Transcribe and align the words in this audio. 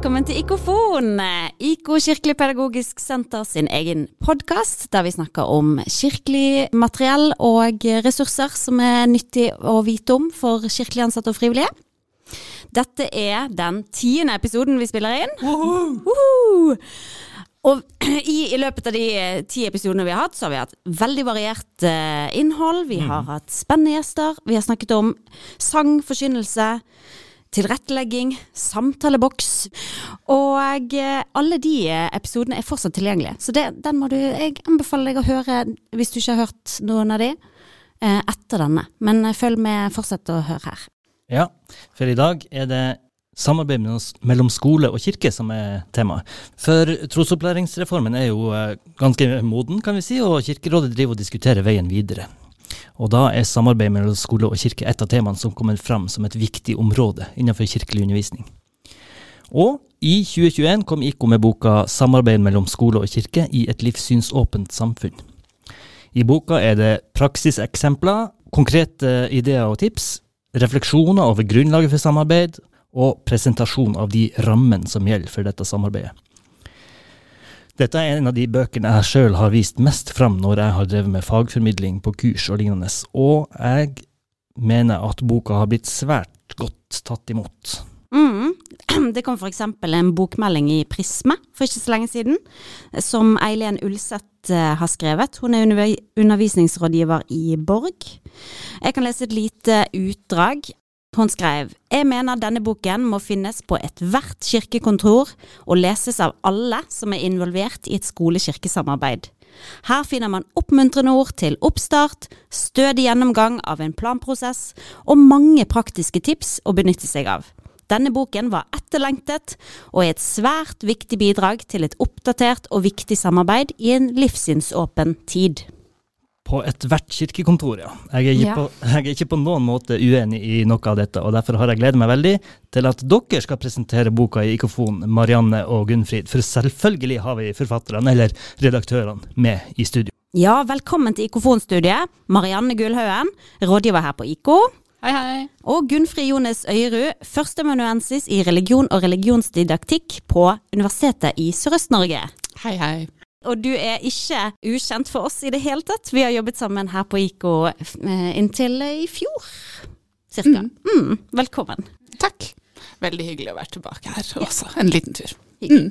Velkommen 0.00 0.24
til 0.24 0.38
Ikofon, 0.40 1.18
IKO 1.60 1.98
Kirkelig 2.00 2.32
Pedagogisk 2.40 3.02
Senter 3.04 3.42
sin 3.44 3.66
egen 3.68 4.06
podkast, 4.24 4.86
der 4.94 5.04
vi 5.04 5.12
snakker 5.12 5.44
om 5.44 5.74
kirkelig 5.84 6.70
materiell 6.72 7.34
og 7.36 7.84
ressurser 8.06 8.56
som 8.56 8.80
er 8.80 9.04
nyttig 9.12 9.50
å 9.60 9.82
vite 9.84 10.16
om 10.16 10.30
for 10.32 10.64
kirkelig 10.64 11.04
ansatte 11.04 11.34
og 11.34 11.36
frivillige. 11.36 11.68
Dette 12.72 13.10
er 13.12 13.52
den 13.52 13.82
tiende 13.92 14.40
episoden 14.40 14.80
vi 14.80 14.88
spiller 14.88 15.20
inn. 15.26 15.36
Woohoo! 15.44 16.78
Og 17.68 17.84
i, 18.08 18.54
i, 18.54 18.56
løpet 18.56 18.88
av 18.88 18.96
de 18.96 19.06
ti 19.52 19.68
episodene 19.68 20.08
vi 20.08 20.16
har 20.16 20.30
hatt, 20.30 20.38
så 20.38 20.48
har 20.48 20.54
vi 20.54 20.62
hatt 20.62 20.78
veldig 21.04 21.28
variert 21.28 21.84
uh, 21.84 22.32
innhold. 22.32 22.86
Vi 22.88 23.04
har 23.04 23.28
hatt 23.28 23.52
spennende 23.52 23.98
gjester. 23.98 24.40
Vi 24.48 24.56
har 24.56 24.64
snakket 24.64 24.96
om 24.96 25.12
sang, 25.60 25.98
forkynnelse 26.00 26.78
tilrettelegging, 27.54 28.34
samtaleboks. 28.56 29.50
Og 30.30 30.94
eh, 30.96 31.20
alle 31.38 31.58
de 31.62 31.74
episodene 31.90 32.60
er 32.60 32.66
fortsatt 32.66 32.94
tilgjengelige. 32.98 33.36
Så 33.42 33.54
det, 33.56 33.66
den 33.84 33.98
må 33.98 34.10
du 34.10 34.16
Jeg 34.16 34.60
anbefaler 34.68 35.10
deg 35.10 35.20
å 35.22 35.26
høre 35.26 35.60
hvis 35.96 36.14
du 36.14 36.20
ikke 36.20 36.36
har 36.36 36.48
hørt 36.48 36.78
noen 36.86 37.14
av 37.14 37.22
de 37.22 37.30
eh, 37.34 38.20
etter 38.20 38.64
denne. 38.64 38.86
Men 39.02 39.22
følg 39.36 39.60
med, 39.60 39.92
fortsett 39.96 40.30
å 40.32 40.42
høre 40.46 40.64
her. 40.70 40.88
Ja, 41.30 41.46
for 41.94 42.10
i 42.10 42.18
dag 42.18 42.42
er 42.50 42.66
det 42.70 42.84
samarbeid 43.40 43.84
mellom 44.26 44.50
skole 44.52 44.90
og 44.90 45.00
kirke 45.02 45.30
som 45.32 45.50
er 45.54 45.84
temaet. 45.96 46.28
For 46.60 46.88
trosopplæringsreformen 47.12 48.18
er 48.18 48.30
jo 48.30 48.50
eh, 48.56 48.76
ganske 49.00 49.40
moden, 49.46 49.80
kan 49.84 49.98
vi 49.98 50.04
si, 50.04 50.20
og 50.24 50.42
Kirkerådet 50.46 50.92
driver 50.94 51.16
og 51.16 51.22
diskuterer 51.22 51.66
veien 51.66 51.88
videre. 51.90 52.28
Og 52.98 53.10
da 53.12 53.28
er 53.34 53.46
samarbeid 53.48 53.92
mellom 53.94 54.16
skole 54.18 54.48
og 54.48 54.58
kirke 54.60 54.86
et 54.88 55.02
av 55.02 55.08
temaene 55.10 55.38
som 55.38 55.52
kommer 55.52 55.76
fram 55.80 56.08
som 56.08 56.24
et 56.24 56.36
viktig 56.38 56.76
område 56.78 57.28
innenfor 57.36 57.68
kirkelig 57.68 58.06
undervisning. 58.06 58.46
Og 59.50 59.80
i 60.00 60.22
2021 60.24 60.86
kom 60.88 61.02
IKO 61.02 61.26
med 61.26 61.40
boka 61.40 61.84
'Samarbeid 61.86 62.40
mellom 62.40 62.66
skole 62.66 63.00
og 63.00 63.08
kirke 63.08 63.48
i 63.52 63.68
et 63.68 63.82
livssynsåpent 63.82 64.72
samfunn'. 64.72 65.20
I 66.14 66.22
boka 66.22 66.54
er 66.54 66.74
det 66.74 67.00
praksiseksempler, 67.14 68.30
konkrete 68.52 69.28
ideer 69.30 69.62
og 69.62 69.78
tips, 69.78 70.20
refleksjoner 70.54 71.22
over 71.22 71.42
grunnlaget 71.42 71.90
for 71.90 71.98
samarbeid, 71.98 72.58
og 72.92 73.22
presentasjon 73.26 73.94
av 73.96 74.10
de 74.10 74.30
rammene 74.46 74.88
som 74.90 75.06
gjelder 75.06 75.30
for 75.30 75.46
dette 75.46 75.64
samarbeidet. 75.64 76.10
Dette 77.80 77.96
er 77.96 78.18
en 78.18 78.28
av 78.28 78.34
de 78.36 78.42
bøkene 78.44 78.90
jeg 78.98 79.08
sjøl 79.08 79.36
har 79.38 79.52
vist 79.54 79.78
mest 79.80 80.10
fram 80.12 80.34
når 80.42 80.60
jeg 80.60 80.76
har 80.76 80.88
drevet 80.90 81.12
med 81.14 81.24
fagformidling 81.24 82.02
på 82.04 82.12
kurs 82.12 82.50
og 82.52 82.58
lignende, 82.60 82.90
og 83.16 83.46
jeg 83.56 83.94
mener 84.60 85.00
at 85.06 85.22
boka 85.24 85.62
har 85.62 85.70
blitt 85.70 85.88
svært 85.88 86.58
godt 86.60 87.00
tatt 87.08 87.32
imot. 87.32 87.78
Mm. 88.12 88.52
Det 89.14 89.22
kom 89.24 89.38
f.eks. 89.40 89.62
en 89.64 90.12
bokmelding 90.18 90.68
i 90.74 90.82
Prisme 90.92 91.38
for 91.56 91.64
ikke 91.64 91.80
så 91.80 91.94
lenge 91.94 92.10
siden, 92.12 92.36
som 93.00 93.38
Eileen 93.40 93.80
Ulseth 93.86 94.52
eh, 94.52 94.74
har 94.76 94.90
skrevet. 94.90 95.40
Hun 95.40 95.56
er 95.56 95.64
undervisningsrådgiver 96.20 97.24
i 97.32 97.56
Borg. 97.56 98.10
Jeg 98.82 98.92
kan 98.92 99.08
lese 99.08 99.24
et 99.24 99.36
lite 99.36 99.84
utdrag. 99.96 100.68
Hun 101.16 101.26
skrev 101.26 101.72
Jeg 101.90 102.06
mener 102.06 102.38
denne 102.38 102.60
boken 102.62 103.02
må 103.10 103.18
finnes 103.18 103.64
på 103.66 103.74
ethvert 103.82 104.46
kirkekontor 104.46 105.32
og 105.66 105.80
leses 105.80 106.20
av 106.22 106.36
alle 106.46 106.84
som 106.86 107.10
er 107.10 107.24
involvert 107.26 107.88
i 107.90 107.96
et 107.98 108.06
skole-kirkesamarbeid. 108.06 109.26
Her 109.90 110.04
finner 110.06 110.30
man 110.30 110.46
oppmuntrende 110.54 111.10
ord 111.10 111.32
til 111.42 111.56
oppstart, 111.66 112.28
stødig 112.46 113.08
gjennomgang 113.08 113.58
av 113.66 113.82
en 113.82 113.90
planprosess 113.90 114.70
og 115.02 115.18
mange 115.18 115.66
praktiske 115.66 116.22
tips 116.30 116.60
å 116.62 116.76
benytte 116.78 117.10
seg 117.10 117.26
av. 117.26 117.50
Denne 117.90 118.14
boken 118.14 118.52
var 118.54 118.70
etterlengtet 118.70 119.56
og 119.90 120.04
er 120.04 120.14
et 120.14 120.22
svært 120.22 120.86
viktig 120.86 121.18
bidrag 121.18 121.66
til 121.66 121.88
et 121.88 121.98
oppdatert 121.98 122.70
og 122.70 122.86
viktig 122.86 123.18
samarbeid 123.18 123.74
i 123.82 123.96
en 123.98 124.12
livssynsåpen 124.14 125.18
tid. 125.26 125.66
På 126.50 126.64
ethvert 126.66 127.06
kirkekontor, 127.14 127.78
ja. 127.78 127.90
Jeg 128.18 128.32
er, 128.32 128.38
ja. 128.42 128.54
På, 128.58 128.66
jeg 128.92 129.04
er, 129.04 129.12
ikke 129.12 129.28
på 129.30 129.38
noen 129.38 129.62
måte 129.62 129.98
uenig 130.00 130.40
i 130.42 130.62
noe 130.66 130.82
av 130.90 130.98
dette, 130.98 131.22
og 131.22 131.34
derfor 131.36 131.60
har 131.60 131.70
jeg 131.70 131.78
gledet 131.78 132.00
meg 132.00 132.10
veldig 132.10 132.32
til 132.74 132.90
at 132.90 133.04
dere 133.06 133.42
skal 133.44 133.60
presentere 133.62 134.10
boka 134.10 134.42
i 134.42 134.56
Ikofon, 134.56 135.04
Marianne 135.06 135.62
og 135.70 135.86
Gunnfrid. 135.92 136.26
For 136.30 136.42
selvfølgelig 136.42 137.20
har 137.22 137.38
vi 137.38 137.52
forfatterne, 137.54 138.10
eller 138.10 138.34
redaktørene, 138.62 139.30
med 139.38 139.78
i 139.78 139.86
studio. 139.86 140.10
Ja, 140.34 140.60
velkommen 140.66 141.14
til 141.14 141.26
Ikofon-studiet. 141.26 142.10
Marianne 142.30 142.74
Gullhaugen, 142.78 143.30
rådgiver 143.62 144.02
her 144.02 144.18
på 144.18 144.26
IKO. 144.34 144.58
Hei, 145.06 145.14
hei. 145.14 145.38
Og 145.70 145.86
Gunnfrid 145.88 146.28
Jones 146.28 146.66
Øyrud, 146.68 147.22
førsteamanuensis 147.24 148.26
i 148.28 148.42
religion 148.46 148.90
og 148.90 149.06
religionsdidaktikk 149.06 150.20
på 150.28 150.50
Universitetet 150.74 151.38
i 151.40 151.50
Sørøst-Norge. 151.56 152.26
Hei, 152.66 152.76
hei. 152.76 153.08
Og 153.48 153.56
du 153.64 153.70
er 153.72 154.02
ikke 154.04 154.50
ukjent 154.68 155.08
for 155.08 155.24
oss 155.30 155.38
i 155.48 155.50
det 155.52 155.62
hele 155.64 155.80
tatt. 155.86 156.10
Vi 156.12 156.20
har 156.20 156.32
jobbet 156.34 156.58
sammen 156.60 156.90
her 156.92 157.06
på 157.08 157.16
IKO 157.22 157.70
eh, 157.70 158.32
inntil 158.36 158.82
i 158.84 159.06
fjor, 159.08 159.46
cirka. 160.28 160.66
Mm. 160.66 160.68
Mm, 160.84 161.14
velkommen. 161.40 161.86
Takk. 162.20 162.50
Veldig 163.00 163.24
hyggelig 163.30 163.54
å 163.54 163.56
være 163.56 163.72
tilbake 163.78 164.12
her 164.12 164.28
også. 164.44 164.68
En 164.82 164.92
liten 164.92 165.16
tur. 165.16 165.32
Mm. 165.64 165.88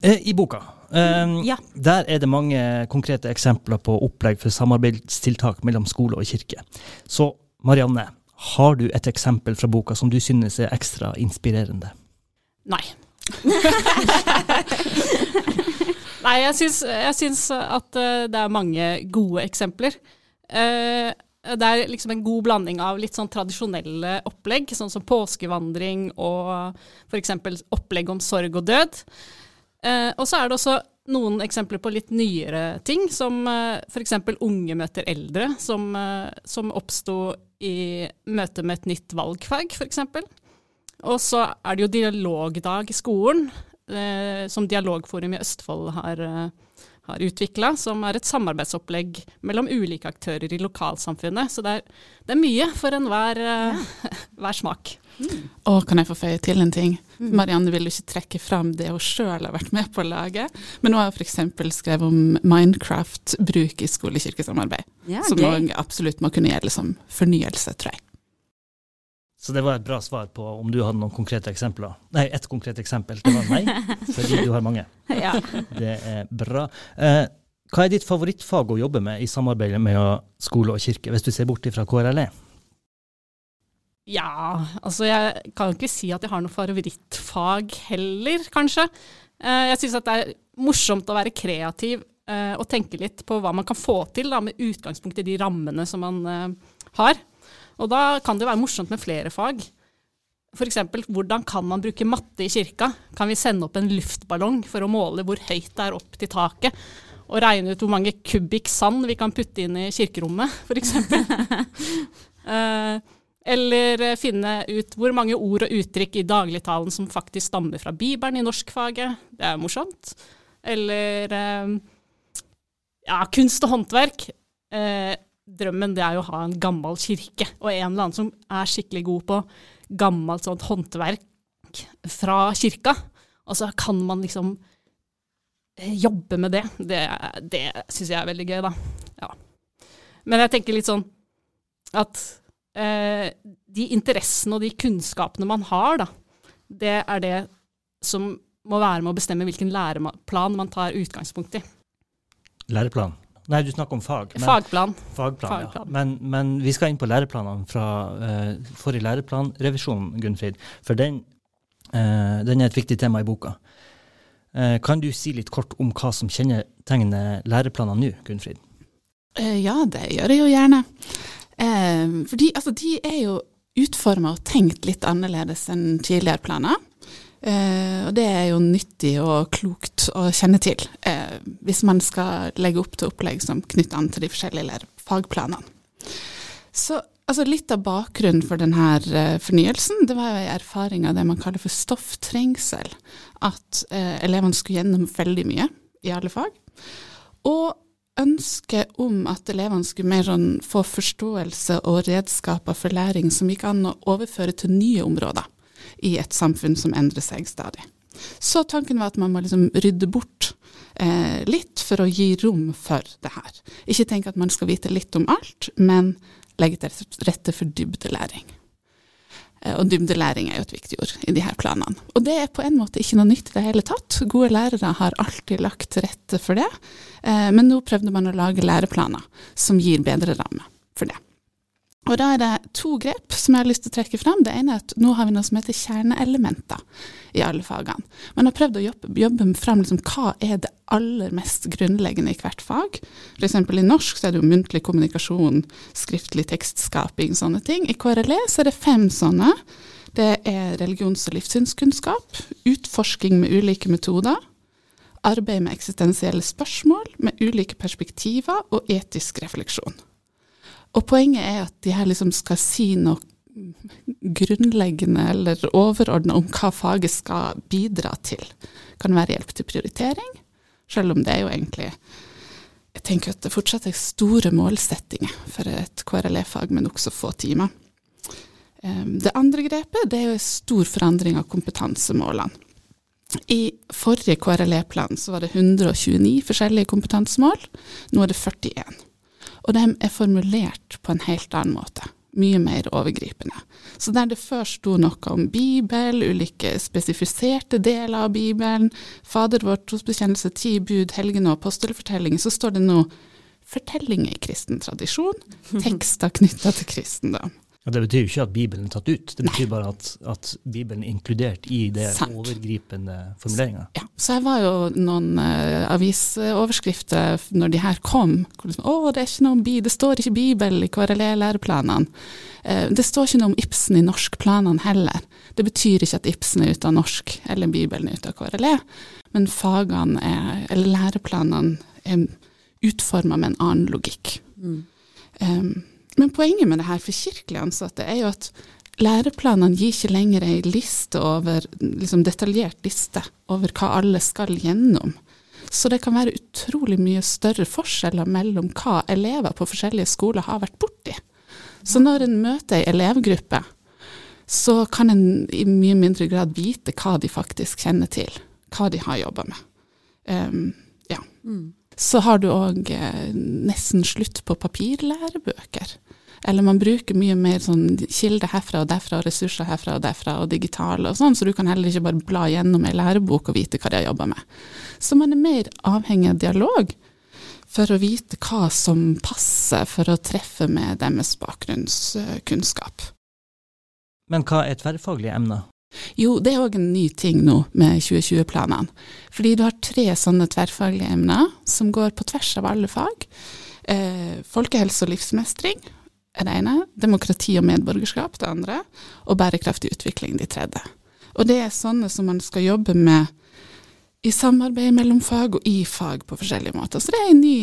Eh, 0.00 0.16
I 0.28 0.32
boka 0.36 0.60
um, 0.92 1.44
ja. 1.44 1.56
der 1.72 2.04
er 2.08 2.18
det 2.20 2.28
mange 2.28 2.86
konkrete 2.92 3.30
eksempler 3.32 3.78
på 3.80 3.96
opplegg 4.04 4.40
for 4.40 4.50
samarbeidstiltak 4.52 5.64
mellom 5.64 5.86
skole 5.88 6.16
og 6.16 6.24
kirke. 6.28 6.56
Så 7.04 7.36
Marianne, 7.68 8.08
har 8.56 8.72
du 8.80 8.88
et 8.88 9.06
eksempel 9.12 9.56
fra 9.60 9.68
boka 9.68 9.94
som 9.96 10.10
du 10.12 10.20
synes 10.24 10.60
er 10.60 10.72
ekstra 10.72 11.12
inspirerende? 11.20 11.92
Nei. 12.64 12.84
Nei, 16.26 16.40
jeg 16.42 16.56
syns, 16.58 16.80
jeg 16.90 17.14
syns, 17.14 17.44
at 17.54 17.96
eh, 18.00 18.24
det 18.26 18.40
er 18.40 18.50
mange 18.50 18.86
gode 19.14 19.44
eksempler. 19.46 19.94
Eh, 20.50 21.12
det 21.46 21.68
er 21.68 21.86
liksom 21.86 22.16
en 22.16 22.24
god 22.26 22.42
blanding 22.48 22.80
av 22.82 22.98
litt 22.98 23.14
sånn 23.14 23.30
tradisjonelle 23.30 24.16
opplegg, 24.26 24.72
sånn 24.74 24.90
som 24.90 25.04
påskevandring 25.06 26.08
og 26.18 26.74
f.eks. 27.06 27.30
opplegg 27.76 28.10
om 28.10 28.18
sorg 28.18 28.58
og 28.58 28.66
død. 28.66 28.98
Eh, 29.86 30.10
og 30.16 30.26
så 30.26 30.40
er 30.40 30.50
det 30.50 30.58
også 30.58 30.76
noen 31.14 31.38
eksempler 31.44 31.78
på 31.78 31.92
litt 31.94 32.10
nyere 32.10 32.80
ting, 32.82 33.06
som 33.14 33.44
f.eks. 33.46 34.16
unge 34.42 34.74
møter 34.74 35.06
eldre, 35.06 35.52
som, 35.62 35.92
som 36.42 36.74
oppsto 36.74 37.36
i 37.62 38.02
møte 38.26 38.66
med 38.66 38.80
et 38.80 38.90
nytt 38.96 39.14
valgfag, 39.14 39.70
f.eks. 39.70 40.02
Og 41.06 41.22
så 41.22 41.46
er 41.46 41.76
det 41.76 41.86
jo 41.86 41.92
dialogdag 42.00 42.90
i 42.90 42.96
skolen, 42.96 43.46
eh, 43.52 43.75
som 44.50 44.66
Dialogforum 44.68 45.34
i 45.34 45.38
Østfold 45.38 45.90
har, 45.94 46.20
eh, 46.20 46.48
har 47.06 47.18
utvikla, 47.22 47.76
som 47.76 48.02
er 48.04 48.16
et 48.16 48.26
samarbeidsopplegg 48.26 49.22
mellom 49.46 49.68
ulike 49.70 50.08
aktører 50.10 50.52
i 50.52 50.58
lokalsamfunnet. 50.58 51.50
Så 51.50 51.62
det 51.62 51.78
er, 51.78 51.82
det 52.26 52.34
er 52.34 52.40
mye 52.40 52.70
for 52.74 52.96
enhver 52.96 53.38
eh, 53.38 53.84
ja. 54.42 54.52
smak. 54.52 54.96
Mm. 55.16 55.44
Og 55.70 55.86
kan 55.88 56.00
jeg 56.02 56.08
få 56.10 56.16
føye 56.18 56.40
til 56.44 56.60
en 56.60 56.72
ting? 56.74 56.96
Mm. 57.16 57.30
Marianne 57.38 57.72
vil 57.72 57.86
jo 57.88 57.94
ikke 57.94 58.10
trekke 58.12 58.40
fram 58.42 58.74
det 58.76 58.90
hun 58.90 59.00
sjøl 59.00 59.46
har 59.46 59.54
vært 59.54 59.72
med 59.72 59.88
på 59.94 60.02
å 60.02 60.08
lage, 60.08 60.48
men 60.82 60.92
hun 60.92 61.00
har 61.00 61.14
f.eks. 61.14 61.38
skrevet 61.78 62.04
om 62.04 62.36
Minecraft-bruk 62.42 63.86
i 63.86 63.88
skole-kirkesamarbeid. 63.88 64.84
Ja, 65.08 65.22
som 65.24 65.40
òg 65.46 65.70
absolutt 65.78 66.20
må 66.20 66.32
kunne 66.34 66.50
gjøre 66.52 66.74
som 66.74 66.96
fornyelse, 67.08 67.78
tror 67.78 67.94
jeg. 67.94 68.02
Så 69.46 69.54
det 69.54 69.62
var 69.62 69.76
et 69.78 69.84
bra 69.86 70.00
svar 70.02 70.26
på 70.34 70.42
om 70.42 70.70
du 70.74 70.80
hadde 70.82 70.98
noen 70.98 71.12
konkrete 71.14 71.52
eksempler. 71.52 71.92
Nei, 72.16 72.24
ett 72.34 72.48
konkret 72.50 72.80
eksempel. 72.82 73.20
Det 73.22 73.30
var 73.30 73.46
nei, 73.52 73.60
fordi 74.16 74.40
du 74.42 74.50
har 74.50 74.64
mange. 74.66 74.82
Ja. 75.06 75.36
Det 75.70 75.92
er 75.94 76.24
bra. 76.34 76.64
Eh, 76.98 77.20
hva 77.70 77.84
er 77.84 77.92
ditt 77.92 78.06
favorittfag 78.06 78.72
å 78.74 78.78
jobbe 78.80 79.02
med 79.06 79.22
i 79.22 79.28
samarbeidet 79.30 79.78
med 79.82 80.00
skole 80.42 80.74
og 80.74 80.82
kirke, 80.82 81.12
hvis 81.14 81.22
du 81.28 81.30
ser 81.30 81.46
bort 81.46 81.68
fra 81.70 81.86
KRLE? 81.86 82.26
Ja, 84.10 84.66
altså 84.82 85.06
jeg 85.06 85.54
kan 85.58 85.70
jo 85.70 85.78
ikke 85.78 85.90
si 85.90 86.10
at 86.14 86.26
jeg 86.26 86.30
har 86.30 86.42
noe 86.42 86.50
favorittfag 86.50 87.78
heller, 87.92 88.50
kanskje. 88.54 88.88
Eh, 89.38 89.70
jeg 89.70 89.80
syns 89.84 89.96
at 90.00 90.10
det 90.10 90.18
er 90.18 90.34
morsomt 90.66 91.10
å 91.10 91.16
være 91.20 91.34
kreativ 91.34 92.02
eh, 92.02 92.54
og 92.58 92.66
tenke 92.70 92.98
litt 92.98 93.22
på 93.26 93.38
hva 93.42 93.54
man 93.54 93.66
kan 93.66 93.78
få 93.78 94.00
til 94.14 94.34
da, 94.34 94.42
med 94.42 94.58
utgangspunkt 94.58 95.22
i 95.22 95.26
de 95.30 95.38
rammene 95.42 95.86
som 95.86 96.02
man 96.02 96.22
eh, 96.34 96.76
har. 96.98 97.18
Og 97.76 97.90
da 97.92 98.18
kan 98.24 98.38
det 98.40 98.48
være 98.48 98.60
morsomt 98.60 98.92
med 98.92 99.02
flere 99.02 99.32
fag. 99.32 99.60
F.eks. 100.56 100.78
hvordan 101.12 101.44
kan 101.44 101.66
man 101.68 101.82
bruke 101.84 102.06
matte 102.08 102.46
i 102.46 102.52
kirka? 102.52 102.88
Kan 103.16 103.28
vi 103.28 103.36
sende 103.36 103.66
opp 103.66 103.76
en 103.76 103.90
luftballong 103.92 104.62
for 104.68 104.84
å 104.84 104.90
måle 104.90 105.24
hvor 105.26 105.40
høyt 105.50 105.74
det 105.74 105.84
er 105.84 105.96
opp 105.96 106.16
til 106.16 106.30
taket? 106.32 106.86
Og 107.26 107.42
regne 107.42 107.74
ut 107.74 107.82
hvor 107.82 107.92
mange 107.92 108.14
kubikk 108.24 108.70
sand 108.70 109.04
vi 109.08 109.18
kan 109.18 109.34
putte 109.34 109.66
inn 109.66 109.76
i 109.80 109.90
kirkerommet, 109.92 110.52
f.eks. 110.70 110.94
uh, 112.46 112.96
eller 113.56 114.06
finne 114.18 114.54
ut 114.70 114.96
hvor 114.98 115.12
mange 115.14 115.36
ord 115.36 115.66
og 115.66 115.74
uttrykk 115.76 116.20
i 116.22 116.26
dagligtalen 116.26 116.94
som 116.94 117.10
faktisk 117.10 117.50
stammer 117.50 117.82
fra 117.82 117.92
Bibelen 117.94 118.40
i 118.40 118.46
norskfaget. 118.46 119.20
Det 119.36 119.50
er 119.50 119.60
morsomt. 119.60 120.14
Eller 120.66 121.34
uh, 121.34 121.76
ja, 123.10 123.20
kunst 123.34 123.66
og 123.66 123.74
håndverk. 123.74 124.30
Uh, 124.72 125.14
drømmen 125.46 125.94
det 125.96 126.02
er 126.04 126.16
jo 126.16 126.24
å 126.24 126.28
ha 126.32 126.42
en 126.44 126.56
gammel 126.60 126.98
kirke, 127.00 127.48
og 127.60 127.70
en 127.70 127.92
eller 127.92 128.06
annen 128.06 128.16
som 128.16 128.30
er 128.50 128.70
skikkelig 128.70 129.04
god 129.06 129.26
på 129.30 129.40
gammelt 130.02 130.46
sånt 130.46 130.64
håndverk, 130.66 131.24
fra 132.08 132.38
kirka, 132.56 132.94
og 133.46 133.58
så 133.58 133.68
kan 133.78 133.98
man 134.08 134.22
liksom 134.24 134.54
eh, 135.78 135.92
jobbe 135.94 136.38
med 136.40 136.54
det. 136.56 136.62
Det, 136.78 137.02
det 137.42 137.64
syns 137.92 138.10
jeg 138.10 138.18
er 138.18 138.30
veldig 138.30 138.46
gøy, 138.48 138.62
da. 138.64 138.72
Ja. 139.22 139.30
Men 140.26 140.42
jeg 140.42 140.54
tenker 140.56 140.74
litt 140.76 140.88
sånn 140.88 141.04
at 141.96 142.22
eh, 142.74 143.28
de 143.76 143.90
interessene 143.94 144.56
og 144.56 144.64
de 144.64 144.72
kunnskapene 144.78 145.48
man 145.48 145.66
har, 145.68 146.02
da, 146.02 146.08
det 146.66 146.96
er 147.04 147.22
det 147.22 147.36
som 148.02 148.32
må 148.66 148.80
være 148.82 149.04
med 149.04 149.12
å 149.12 149.18
bestemme 149.18 149.46
hvilken 149.46 149.70
læreplan 149.74 150.56
man 150.58 150.72
tar 150.72 150.96
utgangspunkt 150.98 151.60
i. 151.60 151.62
Læreplan? 152.74 153.14
Nei, 153.52 153.62
du 153.62 153.70
snakker 153.70 153.94
om 153.94 154.02
fag. 154.02 154.34
Men, 154.34 154.42
fagplan. 154.42 154.94
Fagplan, 155.14 155.50
fagplan. 155.50 155.86
Ja. 155.86 155.92
Men, 155.98 156.16
men, 156.20 156.56
vi 156.64 156.72
skal 156.74 156.90
inn 156.90 156.98
på 156.98 157.06
læreplanene 157.06 157.66
fra 157.70 157.86
uh, 158.18 158.72
forrige 158.78 159.06
læreplanrevisjon, 159.06 160.08
Gunnfrid. 160.22 160.58
For 160.86 160.98
den, 160.98 161.20
uh, 161.92 162.42
den, 162.46 162.60
er 162.60 162.70
et 162.70 162.78
viktig 162.78 162.98
tema 162.98 163.22
i 163.22 163.28
boka. 163.28 163.54
Uh, 164.56 164.76
kan 164.82 165.02
du 165.02 165.12
si 165.14 165.34
litt 165.36 165.52
kort 165.54 165.76
om 165.82 165.92
hva 165.94 166.10
som 166.16 166.30
kjennetegner 166.32 167.46
læreplanene 167.46 168.02
nå, 168.02 168.14
Gunnfrid? 168.26 168.62
ja, 169.36 169.74
det 169.84 170.06
gjør 170.14 170.32
jeg 170.32 170.38
jo 170.40 170.44
gjerne. 170.48 170.78
fordi 172.30 172.46
altså, 172.56 172.70
de 172.72 172.94
er 173.04 173.18
jo 173.20 173.34
utforma 173.76 174.30
og 174.32 174.40
tenkt 174.48 174.86
litt 174.88 175.04
annerledes 175.04 175.66
enn 175.68 175.98
tidligere 176.00 176.40
planer. 176.40 176.78
Eh, 177.46 178.06
og 178.08 178.14
det 178.16 178.24
er 178.26 178.46
jo 178.50 178.58
nyttig 178.62 179.12
og 179.22 179.52
klokt 179.54 180.08
å 180.18 180.26
kjenne 180.34 180.58
til 180.62 180.80
eh, 181.06 181.38
hvis 181.62 181.84
man 181.86 182.00
skal 182.02 182.50
legge 182.58 182.82
opp 182.82 182.96
til 182.98 183.12
opplegg 183.12 183.44
som 183.44 183.62
knytter 183.62 184.00
an 184.00 184.08
til 184.10 184.24
de 184.24 184.30
forskjellige 184.32 184.80
fagplanene. 185.06 185.62
Så 186.74 186.98
altså 186.98 187.46
litt 187.46 187.70
av 187.70 187.84
bakgrunnen 187.86 188.42
for 188.46 188.58
denne 188.58 188.90
eh, 189.06 189.38
fornyelsen, 189.42 190.08
det 190.10 190.18
var 190.18 190.32
jo 190.32 190.42
en 190.42 190.52
erfaring 190.56 191.06
av 191.06 191.14
det 191.18 191.26
man 191.28 191.38
kaller 191.40 191.62
for 191.62 191.72
stofftrengsel. 191.72 192.90
At 193.46 193.86
eh, 193.94 194.16
elevene 194.26 194.56
skulle 194.56 194.82
gjennom 194.82 195.06
veldig 195.06 195.46
mye 195.46 195.70
i 196.06 196.14
alle 196.14 196.32
fag. 196.32 196.50
Og 197.46 197.76
ønske 198.18 198.86
om 199.02 199.26
at 199.30 199.50
elevene 199.52 199.86
skulle 199.86 200.10
mer 200.10 200.26
sånn 200.26 200.48
få 200.64 200.82
forståelse 200.86 201.82
og 201.86 202.06
redskaper 202.08 202.74
for 202.74 202.94
læring 202.96 203.30
som 203.30 203.50
gikk 203.52 203.66
an 203.68 203.84
å 203.90 203.98
overføre 204.08 204.56
til 204.56 204.72
nye 204.72 205.04
områder 205.06 205.46
i 206.04 206.16
et 206.20 206.32
samfunn 206.32 206.76
som 206.76 206.94
endrer 206.96 207.24
seg 207.24 207.48
stadig. 207.48 207.84
Så 208.38 208.64
tanken 208.64 208.98
var 209.00 209.12
at 209.12 209.20
man 209.20 209.32
må 209.34 209.42
liksom 209.44 209.68
rydde 209.74 210.08
bort 210.08 210.54
eh, 210.94 211.44
litt 211.48 211.82
for 211.84 212.02
å 212.02 212.08
gi 212.08 212.34
rom 212.42 212.70
for 212.76 213.04
det 213.24 213.32
her. 213.34 213.62
Ikke 213.86 214.08
tenk 214.08 214.28
at 214.30 214.38
man 214.40 214.52
skal 214.52 214.70
vite 214.70 214.92
litt 214.92 215.16
om 215.18 215.28
alt, 215.32 215.70
men 215.76 216.14
legge 216.60 216.80
til 216.86 217.26
rette 217.28 217.52
for 217.52 217.68
dybdelæring. 217.76 218.46
Eh, 219.66 219.76
og 219.76 219.90
dybdelæring 219.92 220.50
er 220.50 220.60
jo 220.60 220.68
et 220.68 220.76
viktig 220.78 221.00
ord 221.02 221.14
i 221.28 221.34
de 221.36 221.44
her 221.44 221.58
planene. 221.60 221.98
Og 222.14 222.24
det 222.26 222.38
er 222.40 222.52
på 222.52 222.64
en 222.64 222.78
måte 222.78 223.02
ikke 223.02 223.20
noe 223.20 223.28
nytt 223.30 223.52
i 223.52 223.58
det 223.58 223.66
hele 223.68 223.84
tatt. 223.86 224.20
Gode 224.24 224.52
lærere 224.54 224.94
har 225.00 225.20
alltid 225.22 225.62
lagt 225.64 225.90
til 225.94 226.06
rette 226.06 226.40
for 226.42 226.58
det, 226.58 226.68
eh, 227.22 227.50
men 227.52 227.68
nå 227.70 227.82
prøvde 227.86 228.14
man 228.14 228.30
å 228.30 228.36
lage 228.36 228.64
læreplaner 228.64 229.24
som 229.54 229.80
gir 229.82 230.04
bedre 230.06 230.38
ramme 230.38 230.64
for 230.96 231.08
det. 231.10 231.20
Og 232.06 232.14
da 232.20 232.28
er 232.34 232.38
det 232.38 232.52
to 232.78 232.96
grep 233.02 233.34
som 233.34 233.56
jeg 233.56 233.64
har 233.64 233.68
lyst 233.68 233.82
til 233.84 233.90
å 233.90 233.96
trekke 233.96 234.18
fram. 234.20 234.44
Det 234.46 234.54
ene 234.54 234.76
er 234.76 234.82
at 234.84 234.94
nå 235.00 235.14
har 235.18 235.26
vi 235.26 235.34
noe 235.34 235.46
som 235.46 235.58
heter 235.58 235.74
kjerneelementer 235.74 236.82
i 237.36 237.42
alle 237.42 237.66
fagene. 237.66 238.06
Man 238.38 238.46
har 238.46 238.54
prøvd 238.56 238.78
å 238.78 238.84
jobbe, 238.84 239.10
jobbe 239.18 239.48
fram 239.58 239.82
liksom, 239.82 240.00
hva 240.06 240.36
er 240.44 240.60
det 240.62 240.70
aller 240.94 241.34
mest 241.34 241.66
grunnleggende 241.74 242.30
i 242.30 242.38
hvert 242.38 242.62
fag. 242.62 243.00
F.eks. 243.40 243.58
i 243.58 243.84
norsk 243.86 244.20
så 244.20 244.28
er 244.28 244.36
det 244.36 244.42
jo 244.42 244.52
muntlig 244.52 244.84
kommunikasjon, 244.86 245.64
skriftlig 245.98 246.46
tekstskaping, 246.52 247.34
sånne 247.34 247.62
ting. 247.66 247.88
I 247.90 247.98
KRLE 247.98 248.38
så 248.52 248.62
er 248.62 248.70
det 248.70 248.78
fem 248.78 249.08
sånne. 249.10 249.52
Det 250.16 250.32
er 250.48 250.78
religions- 250.80 251.26
og 251.28 251.36
livssynskunnskap, 251.36 252.42
utforsking 252.70 253.40
med 253.42 253.52
ulike 253.52 253.90
metoder, 253.92 254.38
arbeid 255.26 255.66
med 255.66 255.74
eksistensielle 255.74 256.44
spørsmål 256.44 257.16
med 257.18 257.42
ulike 257.42 257.74
perspektiver 257.74 258.62
og 258.70 258.86
etisk 258.94 259.42
refleksjon. 259.42 259.98
Og 260.94 261.06
poenget 261.06 261.42
er 261.42 261.64
at 261.64 261.74
de 261.84 261.94
her 261.96 262.06
liksom 262.06 262.30
skal 262.32 262.60
si 262.60 262.94
noe 263.00 263.18
grunnleggende 264.20 265.22
eller 265.32 265.62
overordna 265.72 266.36
om 266.36 266.46
hva 266.52 266.70
faget 266.74 267.12
skal 267.12 267.60
bidra 267.72 268.12
til. 268.22 268.42
Kan 269.00 269.16
være 269.16 269.36
hjelp 269.36 269.54
til 269.56 269.68
prioritering, 269.68 270.32
selv 270.88 271.16
om 271.16 271.22
det 271.24 271.32
er 271.34 271.44
jo 271.44 271.52
egentlig 271.52 271.90
Jeg 272.96 273.02
tenker 273.04 273.34
at 273.34 273.42
det 273.44 273.52
fortsatt 273.52 273.86
er 273.86 273.92
store 273.92 274.50
målsettinger 274.56 275.32
for 275.52 275.68
et 275.68 276.04
KRLE-fag 276.08 276.70
med 276.72 276.86
nokså 276.86 277.10
få 277.12 277.32
timer. 277.36 277.68
Det 278.80 279.34
andre 279.36 279.66
grepet 279.66 280.08
det 280.08 280.16
er 280.16 280.30
jo 280.30 280.36
en 280.38 280.40
stor 280.40 280.88
forandring 280.88 281.36
av 281.36 281.44
kompetansemålene. 281.52 282.48
I 283.52 283.72
forrige 283.92 284.38
KRLE-plan 284.40 285.18
så 285.20 285.34
var 285.34 285.44
det 285.44 285.52
129 285.52 286.40
forskjellige 286.46 286.88
kompetansemål, 286.88 287.58
nå 288.14 288.22
er 288.22 288.32
det 288.32 288.38
41. 288.38 288.96
Og 289.66 289.74
de 289.74 289.88
er 290.00 290.12
formulert 290.12 290.98
på 291.02 291.14
en 291.14 291.24
helt 291.26 291.54
annen 291.54 291.74
måte. 291.76 292.06
Mye 292.36 292.58
mer 292.60 292.86
overgripende. 292.92 293.56
Så 293.98 294.12
der 294.12 294.28
det 294.28 294.38
før 294.38 294.66
sto 294.68 294.96
noe 295.00 295.32
om 295.32 295.46
Bibel, 295.50 296.20
ulike 296.22 296.74
spesifiserte 296.82 297.80
deler 297.80 298.26
av 298.26 298.34
Bibelen, 298.34 298.90
Fader 299.24 299.64
vår, 299.64 299.80
trosbekjennelse, 299.88 300.52
ti 300.54 300.76
bud, 300.78 301.16
helgen 301.16 301.48
og 301.48 301.56
apostelfortellinger, 301.56 302.42
så 302.42 302.52
står 302.52 302.76
det 302.76 302.84
nå 302.84 303.06
fortellinger 303.66 304.36
i 304.36 304.42
kristen 304.42 304.82
tradisjon, 304.84 305.40
tekster 305.86 306.34
knytta 306.36 306.74
til 306.76 306.92
kristendom. 306.92 307.56
Og 307.86 307.92
Det 307.94 308.00
betyr 308.02 308.24
jo 308.24 308.26
ikke 308.26 308.42
at 308.42 308.52
Bibelen 308.54 308.86
er 308.88 308.92
tatt 308.96 309.08
ut, 309.08 309.32
det 309.38 309.44
betyr 309.46 309.68
bare 309.70 309.92
at, 309.92 310.08
at 310.26 310.48
Bibelen 310.66 311.04
er 311.04 311.12
inkludert 311.12 311.68
i 311.70 311.84
det 311.94 312.08
Sant. 312.16 312.34
overgripende 312.34 313.14
formuleringa. 313.38 313.84
Ja, 313.94 314.02
så 314.18 314.36
jeg 314.36 314.44
var 314.48 314.58
jo 314.64 314.72
noen 314.96 315.38
uh, 315.38 315.86
avisoverskrifter 315.94 317.46
når 317.54 317.76
de 317.76 317.84
her 317.84 318.02
kom. 318.02 318.40
Liksom, 318.64 318.82
å, 318.90 319.12
det 319.14 319.22
er 319.22 319.50
om 319.52 319.62
det 319.62 319.94
står 319.94 320.18
ikke 320.18 320.34
Bibel 320.34 320.82
i 320.82 320.90
KRLE-læreplanene. 320.90 322.10
Uh, 322.66 322.88
det 322.90 323.06
står 323.06 323.30
ikke 323.30 323.42
noe 323.44 323.52
om 323.52 323.58
Ibsen 323.62 324.02
i 324.02 324.04
norskplanene 324.10 324.82
heller. 324.82 325.22
Det 325.54 325.70
betyr 325.70 326.02
ikke 326.02 326.24
at 326.24 326.30
Ibsen 326.34 326.66
er 326.66 326.74
ute 326.74 326.90
av 326.90 326.98
norsk, 326.98 327.38
eller 327.54 327.70
Bibelen 327.70 328.10
er 328.10 328.18
ute 328.18 328.34
av 328.34 328.40
KRLE, 328.40 328.80
men 329.36 329.46
fagene 329.46 330.18
er, 330.26 330.64
eller 330.74 330.90
læreplanene 330.90 331.78
er 332.02 332.26
utforma 332.86 333.38
med 333.38 333.54
en 333.54 333.60
annen 333.62 333.92
logikk. 333.94 334.40
Mm. 334.58 334.80
Um, 335.38 335.70
men 336.16 336.32
poenget 336.32 336.68
med 336.68 336.80
det 336.80 336.88
her 336.88 337.02
for 337.02 337.16
kirkelig 337.16 337.60
ansatte 337.60 338.04
er 338.06 338.22
jo 338.22 338.30
at 338.30 338.50
læreplanene 339.02 339.76
gir 339.76 339.92
ikke 339.92 340.12
lenger 340.14 340.44
ei 340.46 340.60
liste 340.64 341.20
over, 341.20 341.66
liksom 341.80 342.24
detaljert 342.24 342.78
liste 342.86 343.22
over 343.52 343.72
hva 343.76 343.92
alle 343.98 344.22
skal 344.24 344.54
gjennom. 344.56 345.14
Så 345.70 345.90
det 345.92 346.00
kan 346.04 346.14
være 346.16 346.36
utrolig 346.38 346.98
mye 347.02 347.22
større 347.26 347.66
forskjeller 347.68 348.28
mellom 348.30 348.70
hva 348.78 349.02
elever 349.12 349.54
på 349.56 349.66
forskjellige 349.68 350.08
skoler 350.14 350.46
har 350.46 350.62
vært 350.62 350.78
borti. 350.80 351.16
Så 351.86 352.00
når 352.02 352.24
en 352.26 352.38
møter 352.42 352.80
ei 352.80 352.88
elevgruppe, 352.90 353.60
så 354.46 354.84
kan 354.90 355.10
en 355.10 355.24
i 355.54 355.64
mye 355.66 355.96
mindre 355.98 356.28
grad 356.30 356.54
vite 356.56 356.94
hva 356.94 357.16
de 357.18 357.30
faktisk 357.30 357.82
kjenner 357.82 358.10
til, 358.10 358.30
hva 358.74 358.88
de 358.90 359.02
har 359.02 359.18
jobba 359.24 359.44
med. 359.50 359.64
Um, 360.30 360.62
ja. 361.10 361.18
Mm. 361.42 361.74
Så 361.96 362.20
har 362.22 362.42
du 362.42 362.50
òg 362.52 362.90
eh, 362.92 363.30
nesten 363.34 364.04
slutt 364.04 364.42
på 364.44 364.54
papirlærebøker. 364.60 365.96
Eller 366.46 366.62
man 366.62 366.78
bruker 366.78 367.16
mye 367.18 367.34
mer 367.34 367.58
sånn 367.58 367.96
kilde 368.06 368.46
herfra 368.52 368.84
og 368.84 368.90
derfra, 368.92 369.18
ressurser 369.26 369.66
herfra 369.66 369.96
og 369.96 370.04
derfra, 370.04 370.36
og 370.44 370.52
digitale 370.52 371.10
og 371.10 371.18
sånn, 371.18 371.34
så 371.34 371.48
du 371.48 371.50
kan 371.56 371.66
heller 371.66 371.90
ikke 371.90 372.04
bare 372.04 372.22
bla 372.28 372.44
gjennom 372.52 372.86
ei 372.86 372.94
lærebok 372.94 373.50
og 373.50 373.56
vite 373.58 373.80
hva 373.82 373.90
de 373.90 373.98
har 373.98 374.06
jobba 374.06 374.28
med. 374.30 374.44
Så 375.02 375.18
man 375.18 375.34
er 375.34 375.42
mer 375.42 375.70
avhengig 375.90 376.30
av 376.30 376.38
dialog 376.44 376.94
for 377.66 377.90
å 377.90 377.98
vite 377.98 378.38
hva 378.38 378.68
som 378.70 379.16
passer 379.18 379.88
for 379.90 380.06
å 380.06 380.20
treffe 380.22 380.68
med 380.70 381.02
deres 381.02 381.34
bakgrunnskunnskap. 381.42 383.08
Men 384.30 384.46
hva 384.46 384.62
er 384.70 384.78
tverrfaglige 384.78 385.34
emner? 385.34 385.66
Jo, 386.18 386.38
det 386.42 386.54
er 386.54 386.62
òg 386.62 386.78
en 386.78 386.92
ny 386.92 387.08
ting 387.10 387.42
nå 387.46 387.60
med 387.74 387.98
2020-planene. 388.06 388.90
Fordi 389.34 389.54
du 389.58 389.66
har 389.66 389.74
tre 389.82 390.06
sånne 390.18 390.46
tverrfaglige 390.52 391.10
emner 391.18 391.50
som 391.66 391.90
går 391.94 392.14
på 392.14 392.26
tvers 392.30 392.54
av 392.62 392.70
alle 392.70 392.90
fag. 392.90 393.26
Eh, 393.90 394.42
folkehelse 394.46 395.06
og 395.06 395.14
livsmestring 395.14 395.82
er 396.36 396.46
det 396.46 396.58
ene. 396.60 396.76
Demokrati 397.00 397.56
og 397.60 397.66
medborgerskap 397.66 398.38
det 398.40 398.48
andre. 398.50 398.82
Og 399.26 399.38
bærekraftig 399.40 399.94
utvikling 399.96 400.38
det 400.40 400.52
tredje. 400.54 400.82
Og 401.36 401.48
det 401.48 401.58
er 401.64 401.74
sånne 401.74 402.08
som 402.12 402.28
man 402.30 402.40
skal 402.44 402.64
jobbe 402.64 402.94
med 402.96 403.32
i 404.26 404.32
samarbeid 404.34 404.94
mellom 404.96 405.20
fag 405.22 405.58
og 405.58 405.68
i 405.68 405.84
fag 405.86 406.24
på 406.26 406.38
forskjellige 406.40 406.74
måter. 406.76 407.02
Så 407.02 407.12
det 407.14 407.20
er 407.20 407.30
en 407.30 407.42
ny, 407.42 407.58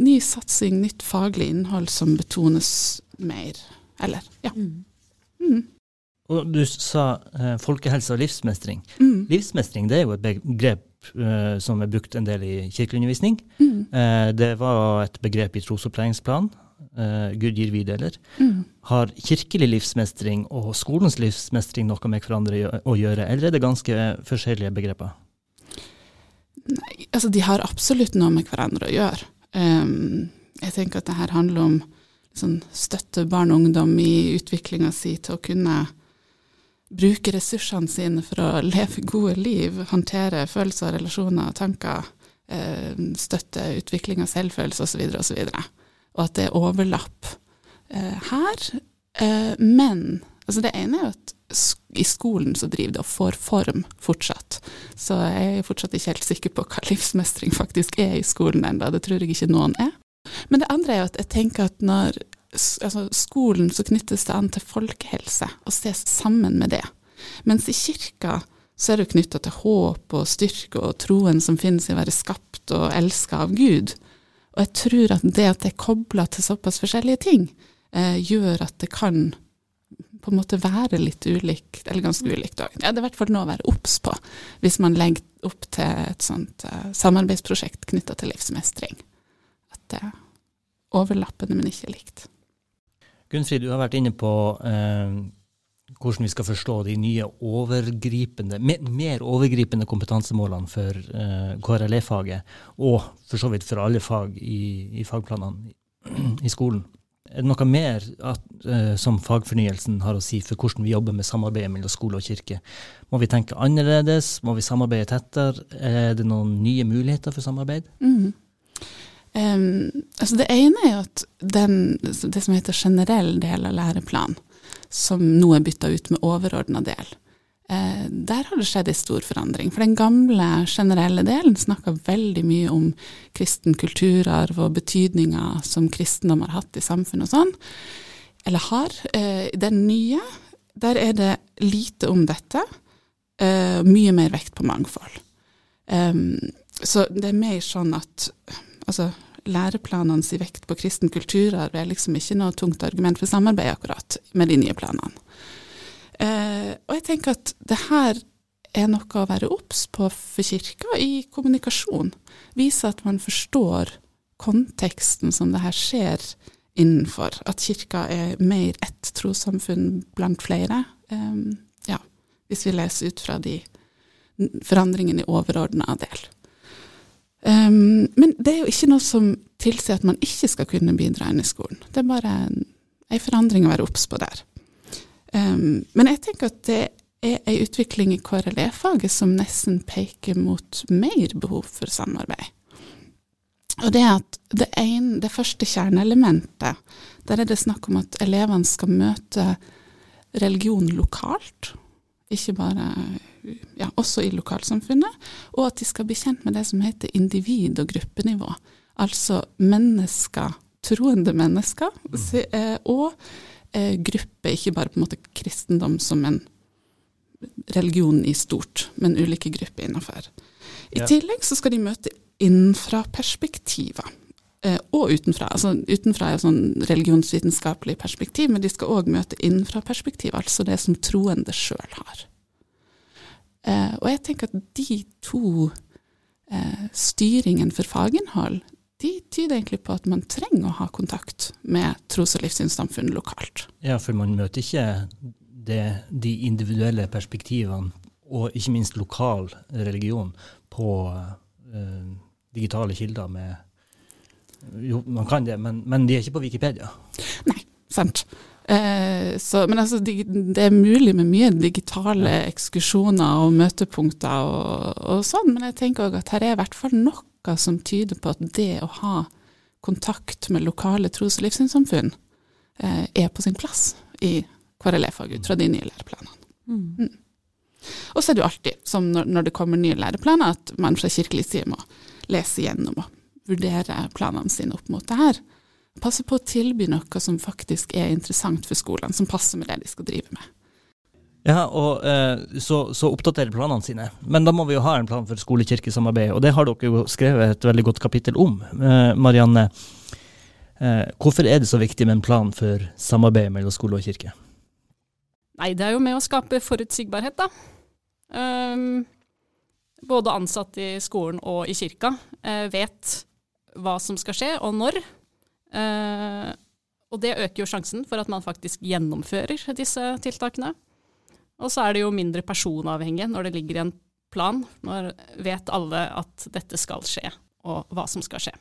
ny 0.00 0.16
satsing, 0.24 0.80
nytt 0.80 1.04
faglig 1.04 1.50
innhold 1.52 1.90
som 1.92 2.14
betones 2.16 3.02
mer. 3.18 3.58
Eller, 4.02 4.24
ja. 4.46 4.54
Mm. 4.56 4.84
Mm. 5.42 5.60
Og 6.32 6.48
du 6.48 6.62
sa 6.64 7.18
eh, 7.36 7.58
folkehelse 7.60 8.14
og 8.14 8.22
livsmestring. 8.22 8.80
Mm. 9.02 9.26
Livsmestring 9.30 9.90
det 9.90 9.98
er 9.98 10.06
jo 10.06 10.14
et 10.16 10.24
begrep 10.24 11.12
eh, 11.18 11.58
som 11.60 11.82
er 11.82 11.90
brukt 11.92 12.16
en 12.16 12.26
del 12.26 12.46
i 12.46 12.54
kirkeundervisning. 12.72 13.36
Mm. 13.58 13.80
Eh, 13.92 14.28
det 14.38 14.54
var 14.62 15.02
et 15.04 15.18
begrep 15.24 15.58
i 15.58 15.64
trosopplæringsplanen 15.66 16.48
Gud 17.38 17.58
gir 17.58 17.70
vi. 17.72 17.82
Mm. 18.38 18.64
Har 18.90 19.12
kirkelig 19.16 19.68
livsmestring 19.68 20.46
og 20.50 20.72
skolens 20.76 21.18
livsmestring 21.22 21.86
noe 21.88 22.10
med 22.10 22.24
hverandre 22.24 22.82
å 22.84 22.96
gjøre, 22.98 23.26
eller 23.26 23.48
er 23.48 23.54
det 23.54 23.62
ganske 23.62 23.98
forskjellige 24.28 24.74
begreper? 24.74 25.14
Nei, 26.68 27.08
altså 27.10 27.30
de 27.32 27.42
har 27.42 27.64
absolutt 27.64 28.14
noe 28.18 28.30
med 28.34 28.46
hverandre 28.50 28.88
å 28.88 28.94
gjøre. 28.94 29.26
Um, 29.56 30.30
jeg 30.62 30.76
tenker 30.76 31.00
at 31.00 31.08
det 31.08 31.18
her 31.18 31.34
handler 31.34 31.64
om 31.64 31.74
sånn, 32.38 32.60
støtte 32.72 33.26
barn 33.28 33.52
og 33.52 33.66
ungdom 33.66 33.92
i 34.00 34.36
utviklinga 34.36 34.92
si 34.94 35.16
til 35.20 35.36
å 35.36 35.42
kunne 35.42 35.82
bruke 36.92 37.32
ressursene 37.34 37.90
sine 37.90 38.24
for 38.24 38.42
å 38.42 38.50
leve 38.74 39.04
gode 39.08 39.36
liv, 39.40 39.82
håndtere 39.92 40.46
følelser, 40.50 40.96
relasjoner, 40.96 41.50
og 41.50 41.58
tanker, 41.58 42.10
eh, 42.52 42.92
støtte 43.18 43.72
utvikling 43.80 44.22
av 44.24 44.30
selvfølelse 44.32 44.86
osv., 44.86 45.06
osv. 45.20 45.42
Og, 46.16 46.24
at 46.26 46.34
det 46.38 46.48
er 46.48 46.58
overlapp 46.58 47.32
eh, 47.92 48.18
her. 48.30 48.66
Eh, 49.20 49.54
men 49.58 50.22
altså 50.46 50.64
det 50.64 50.74
ene 50.76 50.98
er 50.98 51.06
jo 51.06 51.14
at 51.14 51.34
i 52.00 52.04
skolen 52.08 52.54
så 52.56 52.66
driver 52.72 52.94
det 52.94 53.02
og 53.02 53.08
får 53.08 53.36
form 53.40 53.82
fortsatt. 54.00 54.60
Så 54.96 55.18
jeg 55.20 55.58
er 55.58 55.66
fortsatt 55.66 55.94
ikke 55.96 56.14
helt 56.14 56.28
sikker 56.28 56.54
på 56.56 56.66
hva 56.68 56.84
livsmestring 56.90 57.54
faktisk 57.56 57.98
er 58.02 58.18
i 58.20 58.26
skolen 58.26 58.64
ennå. 58.68 58.92
Det 58.92 59.04
tror 59.04 59.20
jeg 59.20 59.34
ikke 59.34 59.52
noen 59.52 59.76
er. 59.82 59.92
Men 60.48 60.62
det 60.62 60.70
andre 60.72 60.94
er 60.94 61.02
jo 61.02 61.10
at 61.10 61.20
jeg 61.20 61.32
tenker 61.34 61.68
at 61.68 61.84
når 61.84 62.20
altså 62.52 63.06
skolen 63.16 63.70
så 63.72 63.84
knyttes 63.88 64.26
det 64.28 64.34
an 64.36 64.50
til 64.52 64.64
folkehelse, 64.64 65.48
og 65.64 65.72
ses 65.72 66.04
sammen 66.08 66.58
med 66.60 66.74
det. 66.74 66.84
Mens 67.48 67.68
i 67.70 67.76
kirka 67.76 68.40
så 68.76 68.92
er 68.92 68.98
det 68.98 69.06
jo 69.06 69.12
knytta 69.14 69.40
til 69.42 69.56
håp 69.62 70.16
og 70.16 70.28
styrke 70.28 70.80
og 70.80 70.96
troen 71.00 71.40
som 71.44 71.58
finnes 71.60 71.88
i 71.88 71.94
å 71.94 72.00
være 72.00 72.14
skapt 72.14 72.72
og 72.74 72.90
elska 72.92 73.44
av 73.46 73.54
Gud. 73.56 73.94
Og 74.52 74.64
jeg 74.64 74.72
tror 74.76 75.14
at 75.16 75.24
det 75.24 75.46
at 75.48 75.62
det 75.64 75.72
er 75.72 75.80
kobla 75.80 76.26
til 76.28 76.44
såpass 76.44 76.80
forskjellige 76.82 77.22
ting, 77.24 77.46
eh, 77.96 78.18
gjør 78.20 78.66
at 78.66 78.76
det 78.82 78.90
kan 78.92 79.30
på 80.22 80.30
en 80.30 80.38
måte 80.38 80.58
være 80.60 81.00
litt 81.02 81.26
ulikt, 81.26 81.86
eller 81.88 82.04
ganske 82.04 82.28
ulikt 82.30 82.60
òg. 82.62 82.74
Ja, 82.78 82.92
det 82.92 83.00
er 83.00 83.02
i 83.02 83.06
hvert 83.08 83.18
fall 83.18 83.32
noe 83.34 83.42
å 83.42 83.50
være 83.50 83.66
obs 83.72 83.96
på, 84.04 84.12
hvis 84.62 84.78
man 84.82 84.94
legger 84.94 85.24
opp 85.48 85.66
til 85.74 86.04
et 86.06 86.22
sånt 86.22 86.66
eh, 86.68 86.90
samarbeidsprosjekt 86.94 87.88
knytta 87.90 88.14
til 88.20 88.30
livsmestring. 88.30 89.00
At 89.74 89.82
det 89.90 90.02
er 90.04 90.12
overlappende, 90.94 91.56
men 91.58 91.72
ikke 91.72 91.90
likt. 91.90 92.26
Gunnfrid, 93.32 93.64
du 93.64 93.72
har 93.72 93.80
vært 93.80 93.96
inne 93.98 94.12
på 94.14 94.30
eh, 94.68 95.16
hvordan 96.00 96.26
vi 96.26 96.30
skal 96.32 96.46
forstå 96.46 96.78
de 96.86 96.96
nye 97.00 97.26
overgripende, 97.40 98.58
mer 98.62 99.22
overgripende 99.22 99.86
kompetansemålene 99.88 100.70
for 100.70 100.96
eh, 100.96 101.52
KRLE-faget, 101.62 102.56
og 102.78 103.12
for 103.28 103.40
så 103.40 103.50
vidt 103.52 103.66
for 103.66 103.82
alle 103.82 104.00
fag 104.00 104.36
i, 104.38 104.62
i 105.00 105.06
fagplanene 105.08 105.72
i, 106.42 106.50
skolen. 106.52 106.84
Er 107.32 107.40
det 107.40 107.48
noe 107.48 107.64
mer 107.64 108.04
at, 108.28 108.42
uh, 108.66 108.92
som 109.00 109.16
fagfornyelsen 109.22 110.02
har 110.04 110.18
å 110.18 110.24
si 110.24 110.42
for 110.44 110.58
hvordan 110.58 110.84
vi 110.84 110.92
jobber 110.92 111.14
med 111.16 111.24
samarbeidet 111.24 111.70
mellom 111.72 111.88
skole 111.88 112.18
og 112.18 112.26
kirke? 112.26 112.58
Må 113.08 113.22
vi 113.22 113.30
tenke 113.30 113.56
annerledes? 113.56 114.34
Må 114.44 114.56
vi 114.58 114.64
samarbeide 114.66 115.08
tettere? 115.14 115.64
Er 115.78 116.18
det 116.18 116.26
noen 116.28 116.58
nye 116.60 116.84
muligheter 116.84 117.32
for 117.32 117.44
samarbeid? 117.44 117.88
Mm. 118.04 118.34
Um, 119.32 120.04
altså 120.20 120.36
det 120.42 120.50
ene 120.52 120.82
er 120.84 120.90
jo 120.90 121.04
at 121.06 121.24
den, 121.54 121.76
det 122.02 122.42
som 122.44 122.52
heter 122.52 122.76
generell 122.76 123.38
del 123.40 123.64
av 123.64 123.78
læreplanen, 123.78 124.36
som 124.92 125.22
nå 125.38 125.54
er 125.56 125.64
bytta 125.66 125.90
ut 125.92 126.10
med 126.12 126.22
overordna 126.26 126.82
del, 126.84 127.14
eh, 127.68 128.04
der 128.08 128.44
har 128.48 128.60
det 128.60 128.68
skjedd 128.68 128.90
en 128.92 128.98
stor 128.98 129.26
forandring. 129.26 129.72
For 129.72 129.84
den 129.84 129.96
gamle 129.98 130.66
generelle 130.66 131.24
delen 131.26 131.56
snakka 131.56 131.96
veldig 132.06 132.44
mye 132.44 132.70
om 132.72 132.92
kristen 133.36 133.74
kulturarv 133.78 134.58
og 134.58 134.76
betydninga 134.78 135.62
som 135.64 135.90
kristendom 135.92 136.44
har 136.46 136.60
hatt 136.60 136.76
i 136.76 136.84
samfunnet 136.84 137.28
og 137.28 137.34
sånn, 137.34 137.52
eller 138.46 138.70
har. 138.70 138.94
Eh, 139.14 139.50
den 139.54 139.84
nye, 139.86 140.20
der 140.74 140.98
er 140.98 141.12
det 141.12 141.34
lite 141.62 142.08
om 142.10 142.26
dette, 142.26 142.64
eh, 143.38 143.82
mye 143.82 144.12
mer 144.12 144.30
vekt 144.30 144.54
på 144.54 144.66
mangfold. 144.66 145.20
Um, 145.92 146.38
så 146.82 147.04
det 147.10 147.28
er 147.28 147.36
mer 147.36 147.60
sånn 147.60 147.92
at 147.96 148.30
altså, 148.86 149.10
læreplanene 149.48 150.24
si 150.26 150.38
vekt 150.40 150.66
på 150.68 150.76
kristen 150.78 151.10
kulturarv 151.12 151.74
er 151.76 151.88
liksom 151.90 152.16
ikke 152.18 152.36
noe 152.38 152.54
tungt 152.56 152.84
argument 152.86 153.20
for 153.20 153.30
samarbeid 153.30 153.72
akkurat 153.74 154.18
med 154.38 154.52
de 154.52 154.58
nye 154.60 154.76
planene. 154.78 155.12
Eh, 156.22 156.74
og 156.86 156.98
jeg 156.98 157.06
tenker 157.08 157.34
at 157.34 157.54
det 157.66 157.78
her 157.88 158.20
er 158.72 158.88
noe 158.88 159.18
å 159.18 159.28
være 159.28 159.50
obs 159.52 159.84
på 159.92 160.08
for 160.12 160.46
kirka 160.46 160.96
i 161.00 161.24
kommunikasjon. 161.32 162.12
Vise 162.56 162.88
at 162.88 163.02
man 163.04 163.20
forstår 163.20 163.96
konteksten 164.42 165.32
som 165.34 165.52
det 165.52 165.62
her 165.62 165.76
skjer 165.76 166.22
innenfor. 166.78 167.36
At 167.48 167.62
kirka 167.62 168.06
er 168.10 168.40
mer 168.40 168.78
ett 168.84 169.12
trossamfunn 169.18 170.02
blant 170.16 170.44
flere. 170.44 170.84
Eh, 171.12 171.36
ja, 171.90 172.00
hvis 172.48 172.66
vi 172.68 172.76
leser 172.76 173.12
ut 173.12 173.24
fra 173.24 173.38
de 173.42 173.60
forandringene 174.64 175.22
i 175.22 175.28
overordna 175.30 175.96
del. 176.00 176.24
Um, 177.42 178.06
men 178.14 178.34
det 178.38 178.52
er 178.52 178.60
jo 178.62 178.70
ikke 178.70 178.88
noe 178.92 179.02
som 179.02 179.32
tilsier 179.62 179.98
at 179.98 180.06
man 180.06 180.18
ikke 180.22 180.50
skal 180.50 180.68
kunne 180.70 180.94
bidra 180.98 181.30
inn 181.30 181.42
i 181.42 181.46
skolen. 181.46 181.80
Det 181.90 182.02
er 182.02 182.08
bare 182.08 182.34
en, 182.46 182.64
en 183.10 183.22
forandring 183.22 183.66
å 183.66 183.72
være 183.72 183.86
obs 183.86 184.06
på 184.10 184.20
der. 184.22 184.44
Um, 185.34 185.82
men 185.96 186.10
jeg 186.12 186.22
tenker 186.28 186.52
at 186.52 186.60
det 186.68 186.80
er 187.22 187.38
ei 187.50 187.60
utvikling 187.62 188.14
i 188.14 188.20
KRLE-faget 188.22 189.10
som 189.10 189.34
nesten 189.38 189.80
peker 189.86 190.38
mot 190.38 190.82
mer 190.90 191.34
behov 191.38 191.68
for 191.70 191.90
samarbeid. 191.90 192.50
Og 193.82 193.92
det 193.94 194.02
er 194.04 194.18
at 194.18 194.38
det, 194.52 194.68
ene, 194.78 195.18
det 195.22 195.32
første 195.32 195.66
kjerneelementet, 195.66 196.78
der 197.26 197.40
er 197.40 197.48
det 197.48 197.58
snakk 197.58 197.88
om 197.88 198.02
at 198.02 198.18
elevene 198.22 198.68
skal 198.68 198.90
møte 198.90 199.46
religion 200.42 200.86
lokalt, 200.92 201.72
ikke 202.34 202.54
bare 202.58 202.88
ja, 203.78 203.88
også 203.98 204.24
i 204.26 204.32
lokalsamfunnet, 204.34 205.30
og 205.56 205.66
at 205.68 205.80
de 205.80 205.88
skal 205.88 206.06
bli 206.08 206.16
kjent 206.18 206.44
med 206.46 206.56
det 206.58 206.64
som 206.68 206.82
heter 206.84 207.12
individ- 207.18 207.80
og 207.82 207.90
gruppenivå. 207.92 208.50
Altså 209.02 209.42
mennesker, 209.62 210.54
troende 210.84 211.34
mennesker, 211.36 211.90
mm. 212.08 212.86
og 212.90 213.12
eh, 213.74 213.96
gruppe, 213.98 214.52
ikke 214.52 214.74
bare 214.76 214.92
på 214.92 215.00
en 215.00 215.06
måte 215.06 215.20
kristendom 215.34 215.98
som 216.02 216.24
en 216.28 216.40
religion 217.74 218.22
i 218.24 218.34
stort, 218.38 218.88
men 219.02 219.16
ulike 219.18 219.50
grupper 219.54 219.88
innenfor. 219.88 220.28
I 220.92 221.02
tillegg 221.08 221.42
så 221.44 221.56
skal 221.58 221.74
de 221.74 221.82
møte 221.82 222.12
innenfra-perspektiver. 222.42 224.06
Eh, 224.06 224.21
og 224.62 225.10
utenfra. 225.10 225.48
Altså 225.50 225.72
utenfra 225.88 226.28
er 226.30 226.42
sånn 226.42 226.84
religionsvitenskapelig 226.86 227.96
perspektiv, 227.98 228.52
men 228.52 228.62
de 228.62 228.70
skal 228.70 228.92
òg 228.94 229.08
møte 229.10 229.38
innenfra-perspektiv, 229.42 230.36
altså 230.38 230.62
det 230.68 230.76
som 230.78 230.94
troende 231.02 231.54
sjøl 231.56 231.96
har. 231.96 232.26
Eh, 233.62 233.94
og 234.00 234.08
jeg 234.10 234.22
tenker 234.26 234.50
at 234.50 234.62
de 234.78 234.98
to 235.22 235.68
eh, 236.50 236.86
styringen 236.94 237.72
for 237.74 237.86
faginnhold, 237.86 238.60
de 239.02 239.12
tyder 239.34 239.56
egentlig 239.56 239.80
på 239.86 239.96
at 239.96 240.06
man 240.10 240.22
trenger 240.30 240.68
å 240.68 240.76
ha 240.78 240.88
kontakt 240.94 241.50
med 241.62 241.98
tros- 242.12 242.36
og 242.38 242.44
livssynssamfunn 242.44 243.10
lokalt. 243.14 243.66
Ja, 243.82 243.98
for 244.02 244.14
man 244.14 244.36
møter 244.38 244.62
ikke 244.62 244.86
det, 245.66 245.82
de 246.10 246.36
individuelle 246.46 247.08
perspektivene, 247.10 247.90
og 248.32 248.54
ikke 248.56 248.72
minst 248.72 248.94
lokal 248.96 249.50
religion, 249.74 250.30
på 250.72 250.86
uh, 251.10 252.06
digitale 252.54 252.94
kilder 252.96 253.26
med 253.28 253.58
Jo, 254.82 255.02
man 255.06 255.26
kan 255.28 255.44
det, 255.46 255.58
men, 255.60 255.82
men 255.86 256.06
de 256.06 256.16
er 256.16 256.24
ikke 256.24 256.38
på 256.38 256.44
Wikipedia. 256.46 256.88
Nei, 257.50 257.58
sant. 257.92 258.24
Eh, 258.64 259.38
så, 259.42 259.64
men 259.68 259.78
altså, 259.82 259.98
det, 259.98 260.22
det, 260.28 260.62
er 260.62 260.74
mulig 260.74 261.14
med 261.18 261.26
mye 261.26 261.50
digitale 261.50 262.44
ekskursjoner 262.46 263.42
og 263.42 263.56
møtepunkter 263.58 264.46
og, 264.46 265.00
og 265.02 265.24
sånn, 265.26 265.50
men 265.50 265.66
jeg 265.70 265.78
tenker 265.80 266.06
òg 266.06 266.20
at 266.20 266.30
her 266.34 266.46
er 266.46 266.54
i 266.54 266.60
hvert 266.60 266.78
fall 266.78 266.94
noe 266.94 267.56
som 267.58 267.80
tyder 267.82 268.20
på 268.22 268.30
at 268.30 268.44
det 268.54 268.84
å 268.84 268.90
ha 269.00 269.16
kontakt 269.82 270.46
med 270.54 270.62
lokale 270.62 271.10
tros- 271.10 271.40
og 271.40 271.48
livssynssamfunn 271.48 272.12
eh, 272.78 273.04
er 273.18 273.32
på 273.34 273.42
sin 273.42 273.58
plass 273.58 273.96
i 274.22 274.36
KRLE-fag 274.82 275.34
ut 275.34 275.50
fra 275.50 275.58
de 275.58 275.66
nye 275.72 275.88
læreplanene. 275.88 276.38
Mm. 276.70 276.84
Mm. 277.00 277.10
Og 278.14 278.22
så 278.22 278.30
er 278.30 278.38
det 278.38 278.44
jo 278.44 278.46
alltid, 278.46 278.78
som 278.86 279.08
når, 279.10 279.26
når, 279.26 279.48
det 279.48 279.54
kommer 279.58 279.80
nye 279.80 279.98
læreplaner, 279.98 280.54
at 280.54 280.72
man 280.78 280.94
fra 280.98 281.10
kirkelig 281.10 281.48
side 281.48 281.66
må 281.70 281.80
lese 282.30 282.62
gjennom 282.62 283.02
og 283.02 283.10
vurdere 283.48 284.06
planene 284.14 284.52
sine 284.52 284.76
opp 284.76 284.88
mot 284.92 285.06
det 285.08 285.18
her 285.18 285.42
passe 286.00 286.24
på 286.24 286.38
å 286.38 286.46
tilby 286.46 286.88
noe 286.90 287.20
som 287.20 287.38
faktisk 287.40 287.94
er 287.98 288.12
interessant 288.12 288.66
for 288.68 288.78
skolene, 288.78 289.14
som 289.14 289.28
passer 289.28 289.60
med 289.60 289.68
det 289.68 289.82
de 289.82 289.90
skal 289.90 290.08
drive 290.08 290.32
med. 290.32 290.50
Ja, 291.42 291.64
og 291.66 292.04
eh, 292.06 292.60
så, 292.62 292.92
så 292.94 293.10
oppdatere 293.10 293.52
planene 293.52 293.82
sine. 293.82 294.06
Men 294.22 294.46
da 294.46 294.54
må 294.54 294.64
vi 294.68 294.76
jo 294.76 294.84
ha 294.84 294.94
en 294.98 295.08
plan 295.10 295.26
for 295.26 295.40
skole-kirke-samarbeid, 295.40 296.30
og 296.36 296.42
det 296.44 296.54
har 296.54 296.68
dere 296.68 296.90
jo 296.90 297.02
skrevet 297.10 297.56
et 297.56 297.66
veldig 297.66 297.84
godt 297.88 298.00
kapittel 298.02 298.38
om. 298.40 298.60
Eh, 298.78 299.10
Marianne, 299.18 299.66
eh, 300.78 301.08
hvorfor 301.18 301.48
er 301.50 301.60
det 301.60 301.70
så 301.70 301.82
viktig 301.82 302.06
med 302.06 302.20
en 302.20 302.24
plan 302.24 302.54
for 302.54 302.86
samarbeid 302.94 303.50
mellom 303.54 303.74
skole 303.74 303.98
og 303.98 304.06
kirke? 304.06 304.30
Nei, 305.58 305.72
det 305.78 305.88
er 305.88 305.96
jo 305.96 306.04
med 306.04 306.16
å 306.16 306.22
skape 306.22 306.62
forutsigbarhet, 306.62 307.36
da. 307.42 307.50
Um, 308.32 309.02
både 310.08 310.32
ansatte 310.32 310.80
i 310.94 311.02
skolen 311.04 311.36
og 311.44 311.68
i 311.68 311.74
kirka 311.76 312.14
uh, 312.16 312.64
vet 312.72 313.18
hva 313.76 313.96
som 314.02 314.18
skal 314.20 314.36
skje, 314.36 314.50
og 314.60 314.74
når. 314.76 315.00
Eh, 315.72 316.52
Og 317.12 317.20
det 317.20 317.34
øker 317.36 317.60
jo 317.60 317.68
sjansen 317.68 318.06
for 318.08 318.16
at 318.22 318.28
man 318.32 318.40
faktisk 318.40 318.80
gjennomfører 318.80 319.74
disse 319.76 320.00
tiltakene. 320.24 320.70
Og 321.60 321.68
så 321.68 321.84
er 321.84 321.92
det 321.92 322.00
jo 322.06 322.10
mindre 322.10 322.40
personavhengig 322.40 323.26
når 323.28 323.44
det 323.44 323.52
ligger 323.58 323.76
i 323.76 323.82
en 323.82 323.92
plan. 324.32 324.62
Når 324.80 325.10
vet 325.44 325.68
alle 325.68 326.06
at 326.08 326.46
dette 326.54 326.80
skal 326.80 327.04
skje, 327.04 327.28
og 327.68 327.84
hva 327.92 328.06
som 328.08 328.24
skal 328.24 328.40
skje. 328.40 328.54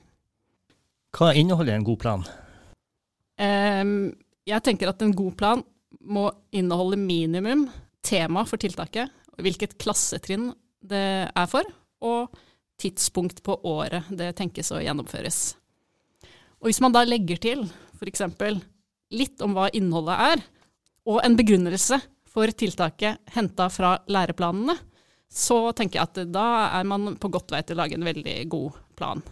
Hva 1.16 1.32
inneholder 1.32 1.80
en 1.80 1.88
god 1.88 2.00
plan? 2.04 2.28
Um, 3.40 4.12
jeg 4.44 4.64
tenker 4.68 4.92
at 4.92 5.02
en 5.02 5.16
god 5.16 5.40
plan 5.40 5.64
må 6.04 6.28
inneholde 6.52 7.00
minimum 7.00 7.70
tema 8.04 8.44
for 8.44 8.60
tiltaket, 8.60 9.08
hvilket 9.40 9.78
klassetrinn 9.80 10.52
det 10.84 11.32
er 11.32 11.48
for, 11.48 11.64
og 12.04 12.36
tidspunkt 12.82 13.42
på 13.46 13.58
året 13.68 14.10
det 14.10 14.34
tenkes 14.38 14.72
å 14.74 14.82
gjennomføres. 14.82 15.42
Og 16.62 16.70
hvis 16.70 16.82
man 16.84 16.94
da 16.94 17.04
legger 17.06 17.42
til 17.42 17.66
f.eks. 17.98 18.24
litt 19.14 19.42
om 19.46 19.56
hva 19.58 19.70
innholdet 19.74 20.26
er, 20.34 20.44
og 21.10 21.22
en 21.26 21.38
begrunnelse 21.38 21.98
for 22.32 22.52
tiltaket 22.56 23.22
henta 23.36 23.68
fra 23.74 23.96
læreplanene, 24.12 24.78
så 25.32 25.72
tenker 25.76 26.00
jeg 26.00 26.10
at 26.10 26.32
da 26.34 26.48
er 26.78 26.88
man 26.88 27.16
på 27.20 27.32
godt 27.32 27.54
vei 27.54 27.62
til 27.64 27.78
å 27.78 27.82
lage 27.84 27.96
en 27.98 28.08
veldig 28.08 28.38
god 28.52 28.80
plan. 29.00 29.24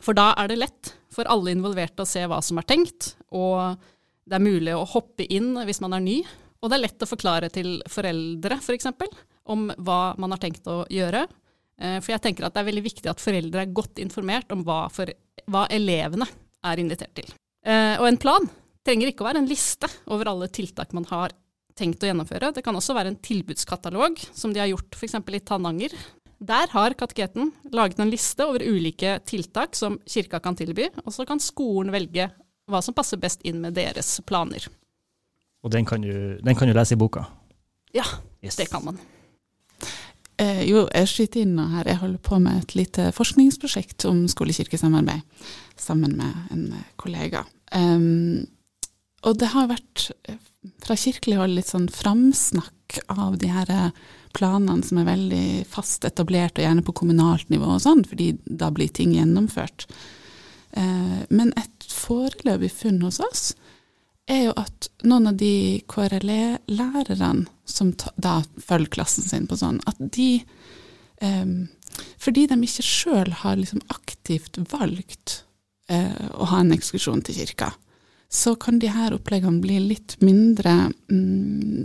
For 0.00 0.16
da 0.16 0.32
er 0.40 0.50
det 0.50 0.60
lett 0.60 0.94
for 1.14 1.28
alle 1.30 1.52
involverte 1.54 2.04
å 2.04 2.08
se 2.08 2.24
hva 2.28 2.40
som 2.44 2.58
er 2.60 2.66
tenkt, 2.68 3.14
og 3.32 3.76
det 4.24 4.38
er 4.38 4.44
mulig 4.44 4.74
å 4.74 4.86
hoppe 4.88 5.26
inn 5.28 5.52
hvis 5.68 5.82
man 5.84 5.96
er 5.96 6.04
ny. 6.04 6.18
Og 6.64 6.70
det 6.72 6.78
er 6.78 6.86
lett 6.86 7.04
å 7.04 7.08
forklare 7.08 7.50
til 7.52 7.76
foreldre 7.92 8.58
f.eks. 8.58 8.88
For 8.96 9.52
om 9.52 9.68
hva 9.84 10.14
man 10.20 10.32
har 10.32 10.40
tenkt 10.40 10.68
å 10.70 10.84
gjøre. 10.92 11.26
Eh, 11.80 11.98
for 12.00 12.14
jeg 12.14 12.22
tenker 12.24 12.46
at 12.46 12.54
det 12.54 12.62
er 12.62 12.70
veldig 12.70 12.84
viktig 12.84 13.10
at 13.10 13.22
foreldre 13.22 13.64
er 13.64 13.76
godt 13.76 14.02
informert 14.02 14.52
om 14.54 14.64
hva, 14.66 14.84
for, 14.92 15.10
hva 15.50 15.64
elevene 15.74 16.28
er 16.64 16.82
invitert 16.82 17.14
til. 17.18 17.30
Eh, 17.66 17.96
og 18.00 18.08
en 18.08 18.20
plan 18.20 18.46
trenger 18.84 19.10
ikke 19.10 19.24
å 19.24 19.30
være 19.30 19.42
en 19.42 19.48
liste 19.48 19.88
over 20.12 20.30
alle 20.30 20.50
tiltak 20.52 20.92
man 20.96 21.08
har 21.10 21.34
tenkt 21.78 22.04
å 22.04 22.10
gjennomføre. 22.10 22.52
Det 22.54 22.62
kan 22.64 22.76
også 22.76 22.94
være 22.94 23.14
en 23.14 23.22
tilbudskatalog, 23.24 24.20
som 24.36 24.52
de 24.54 24.62
har 24.62 24.70
gjort 24.70 24.94
f.eks. 24.94 25.16
i 25.18 25.42
Tananger. 25.42 25.96
Der 26.44 26.70
har 26.70 26.94
Kateketen 26.98 27.50
laget 27.72 28.02
en 28.02 28.12
liste 28.12 28.46
over 28.46 28.62
ulike 28.62 29.16
tiltak 29.26 29.74
som 29.78 29.96
kirka 30.06 30.40
kan 30.44 30.56
tilby, 30.58 30.90
og 31.04 31.14
så 31.14 31.26
kan 31.26 31.42
skolen 31.42 31.92
velge 31.94 32.28
hva 32.70 32.80
som 32.84 32.96
passer 32.96 33.20
best 33.20 33.42
inn 33.48 33.60
med 33.64 33.76
deres 33.76 34.18
planer. 34.26 34.68
Og 35.64 35.72
den 35.72 35.86
kan 35.88 36.04
du, 36.04 36.36
den 36.44 36.56
kan 36.56 36.68
du 36.68 36.76
lese 36.76 36.96
i 36.96 37.00
boka? 37.00 37.24
Ja, 37.96 38.04
yes. 38.44 38.58
det 38.60 38.68
kan 38.72 38.84
man. 38.84 39.00
Eh, 40.44 40.64
jo, 40.68 40.84
jeg 40.90 41.10
skyter 41.10 41.44
inn 41.44 41.58
her. 41.58 41.88
Jeg 41.88 42.00
holder 42.02 42.20
på 42.24 42.40
med 42.42 42.60
et 42.60 42.74
lite 42.78 43.10
forskningsprosjekt 43.16 44.06
om 44.10 44.24
skole-kirke-samarbeid 44.30 45.22
sammen 45.80 46.16
med 46.18 46.54
en 46.54 46.66
kollega. 47.00 47.44
Um, 47.74 48.44
og 49.24 49.38
det 49.40 49.50
har 49.54 49.70
vært 49.70 50.10
fra 50.84 50.96
kirkelig 50.98 51.38
hold 51.40 51.56
litt 51.56 51.70
sånn 51.70 51.88
framsnakk 51.92 53.00
av 53.10 53.38
de 53.40 53.48
her 53.50 53.70
planene 54.36 54.84
som 54.86 55.00
er 55.00 55.08
veldig 55.08 55.46
fast 55.70 56.04
etablert, 56.06 56.58
og 56.58 56.66
gjerne 56.66 56.84
på 56.84 56.94
kommunalt 57.00 57.48
nivå 57.52 57.76
og 57.76 57.82
sånn, 57.82 58.04
fordi 58.08 58.34
da 58.44 58.70
blir 58.74 58.92
ting 58.92 59.14
gjennomført. 59.16 59.86
Eh, 60.76 61.20
men 61.30 61.54
et 61.60 61.88
foreløpig 61.88 62.72
funn 62.74 63.00
hos 63.06 63.20
oss 63.22 63.52
er 64.30 64.46
jo 64.46 64.54
at 64.56 64.88
noen 65.04 65.28
av 65.30 65.38
de 65.40 65.82
KRLE-lærerne 65.90 67.46
som 67.68 67.92
da 68.16 68.40
følger 68.60 68.92
klassen 68.98 69.26
sin 69.26 69.48
på 69.48 69.58
sånn, 69.60 69.80
at 69.88 70.00
de 70.00 70.44
um, 71.22 71.66
Fordi 72.18 72.46
de 72.50 72.56
ikke 72.66 72.82
sjøl 72.82 73.30
har 73.44 73.54
liksom 73.56 73.82
aktivt 73.92 74.58
valgt 74.72 75.44
uh, 75.92 76.26
å 76.34 76.48
ha 76.50 76.58
en 76.60 76.72
ekskursjon 76.74 77.22
til 77.22 77.36
kirka, 77.38 77.68
så 78.34 78.56
kan 78.58 78.80
de 78.82 78.90
her 78.90 79.14
oppleggene 79.14 79.62
bli 79.62 79.76
litt 79.78 80.16
mindre 80.24 80.90
um, 81.12 81.84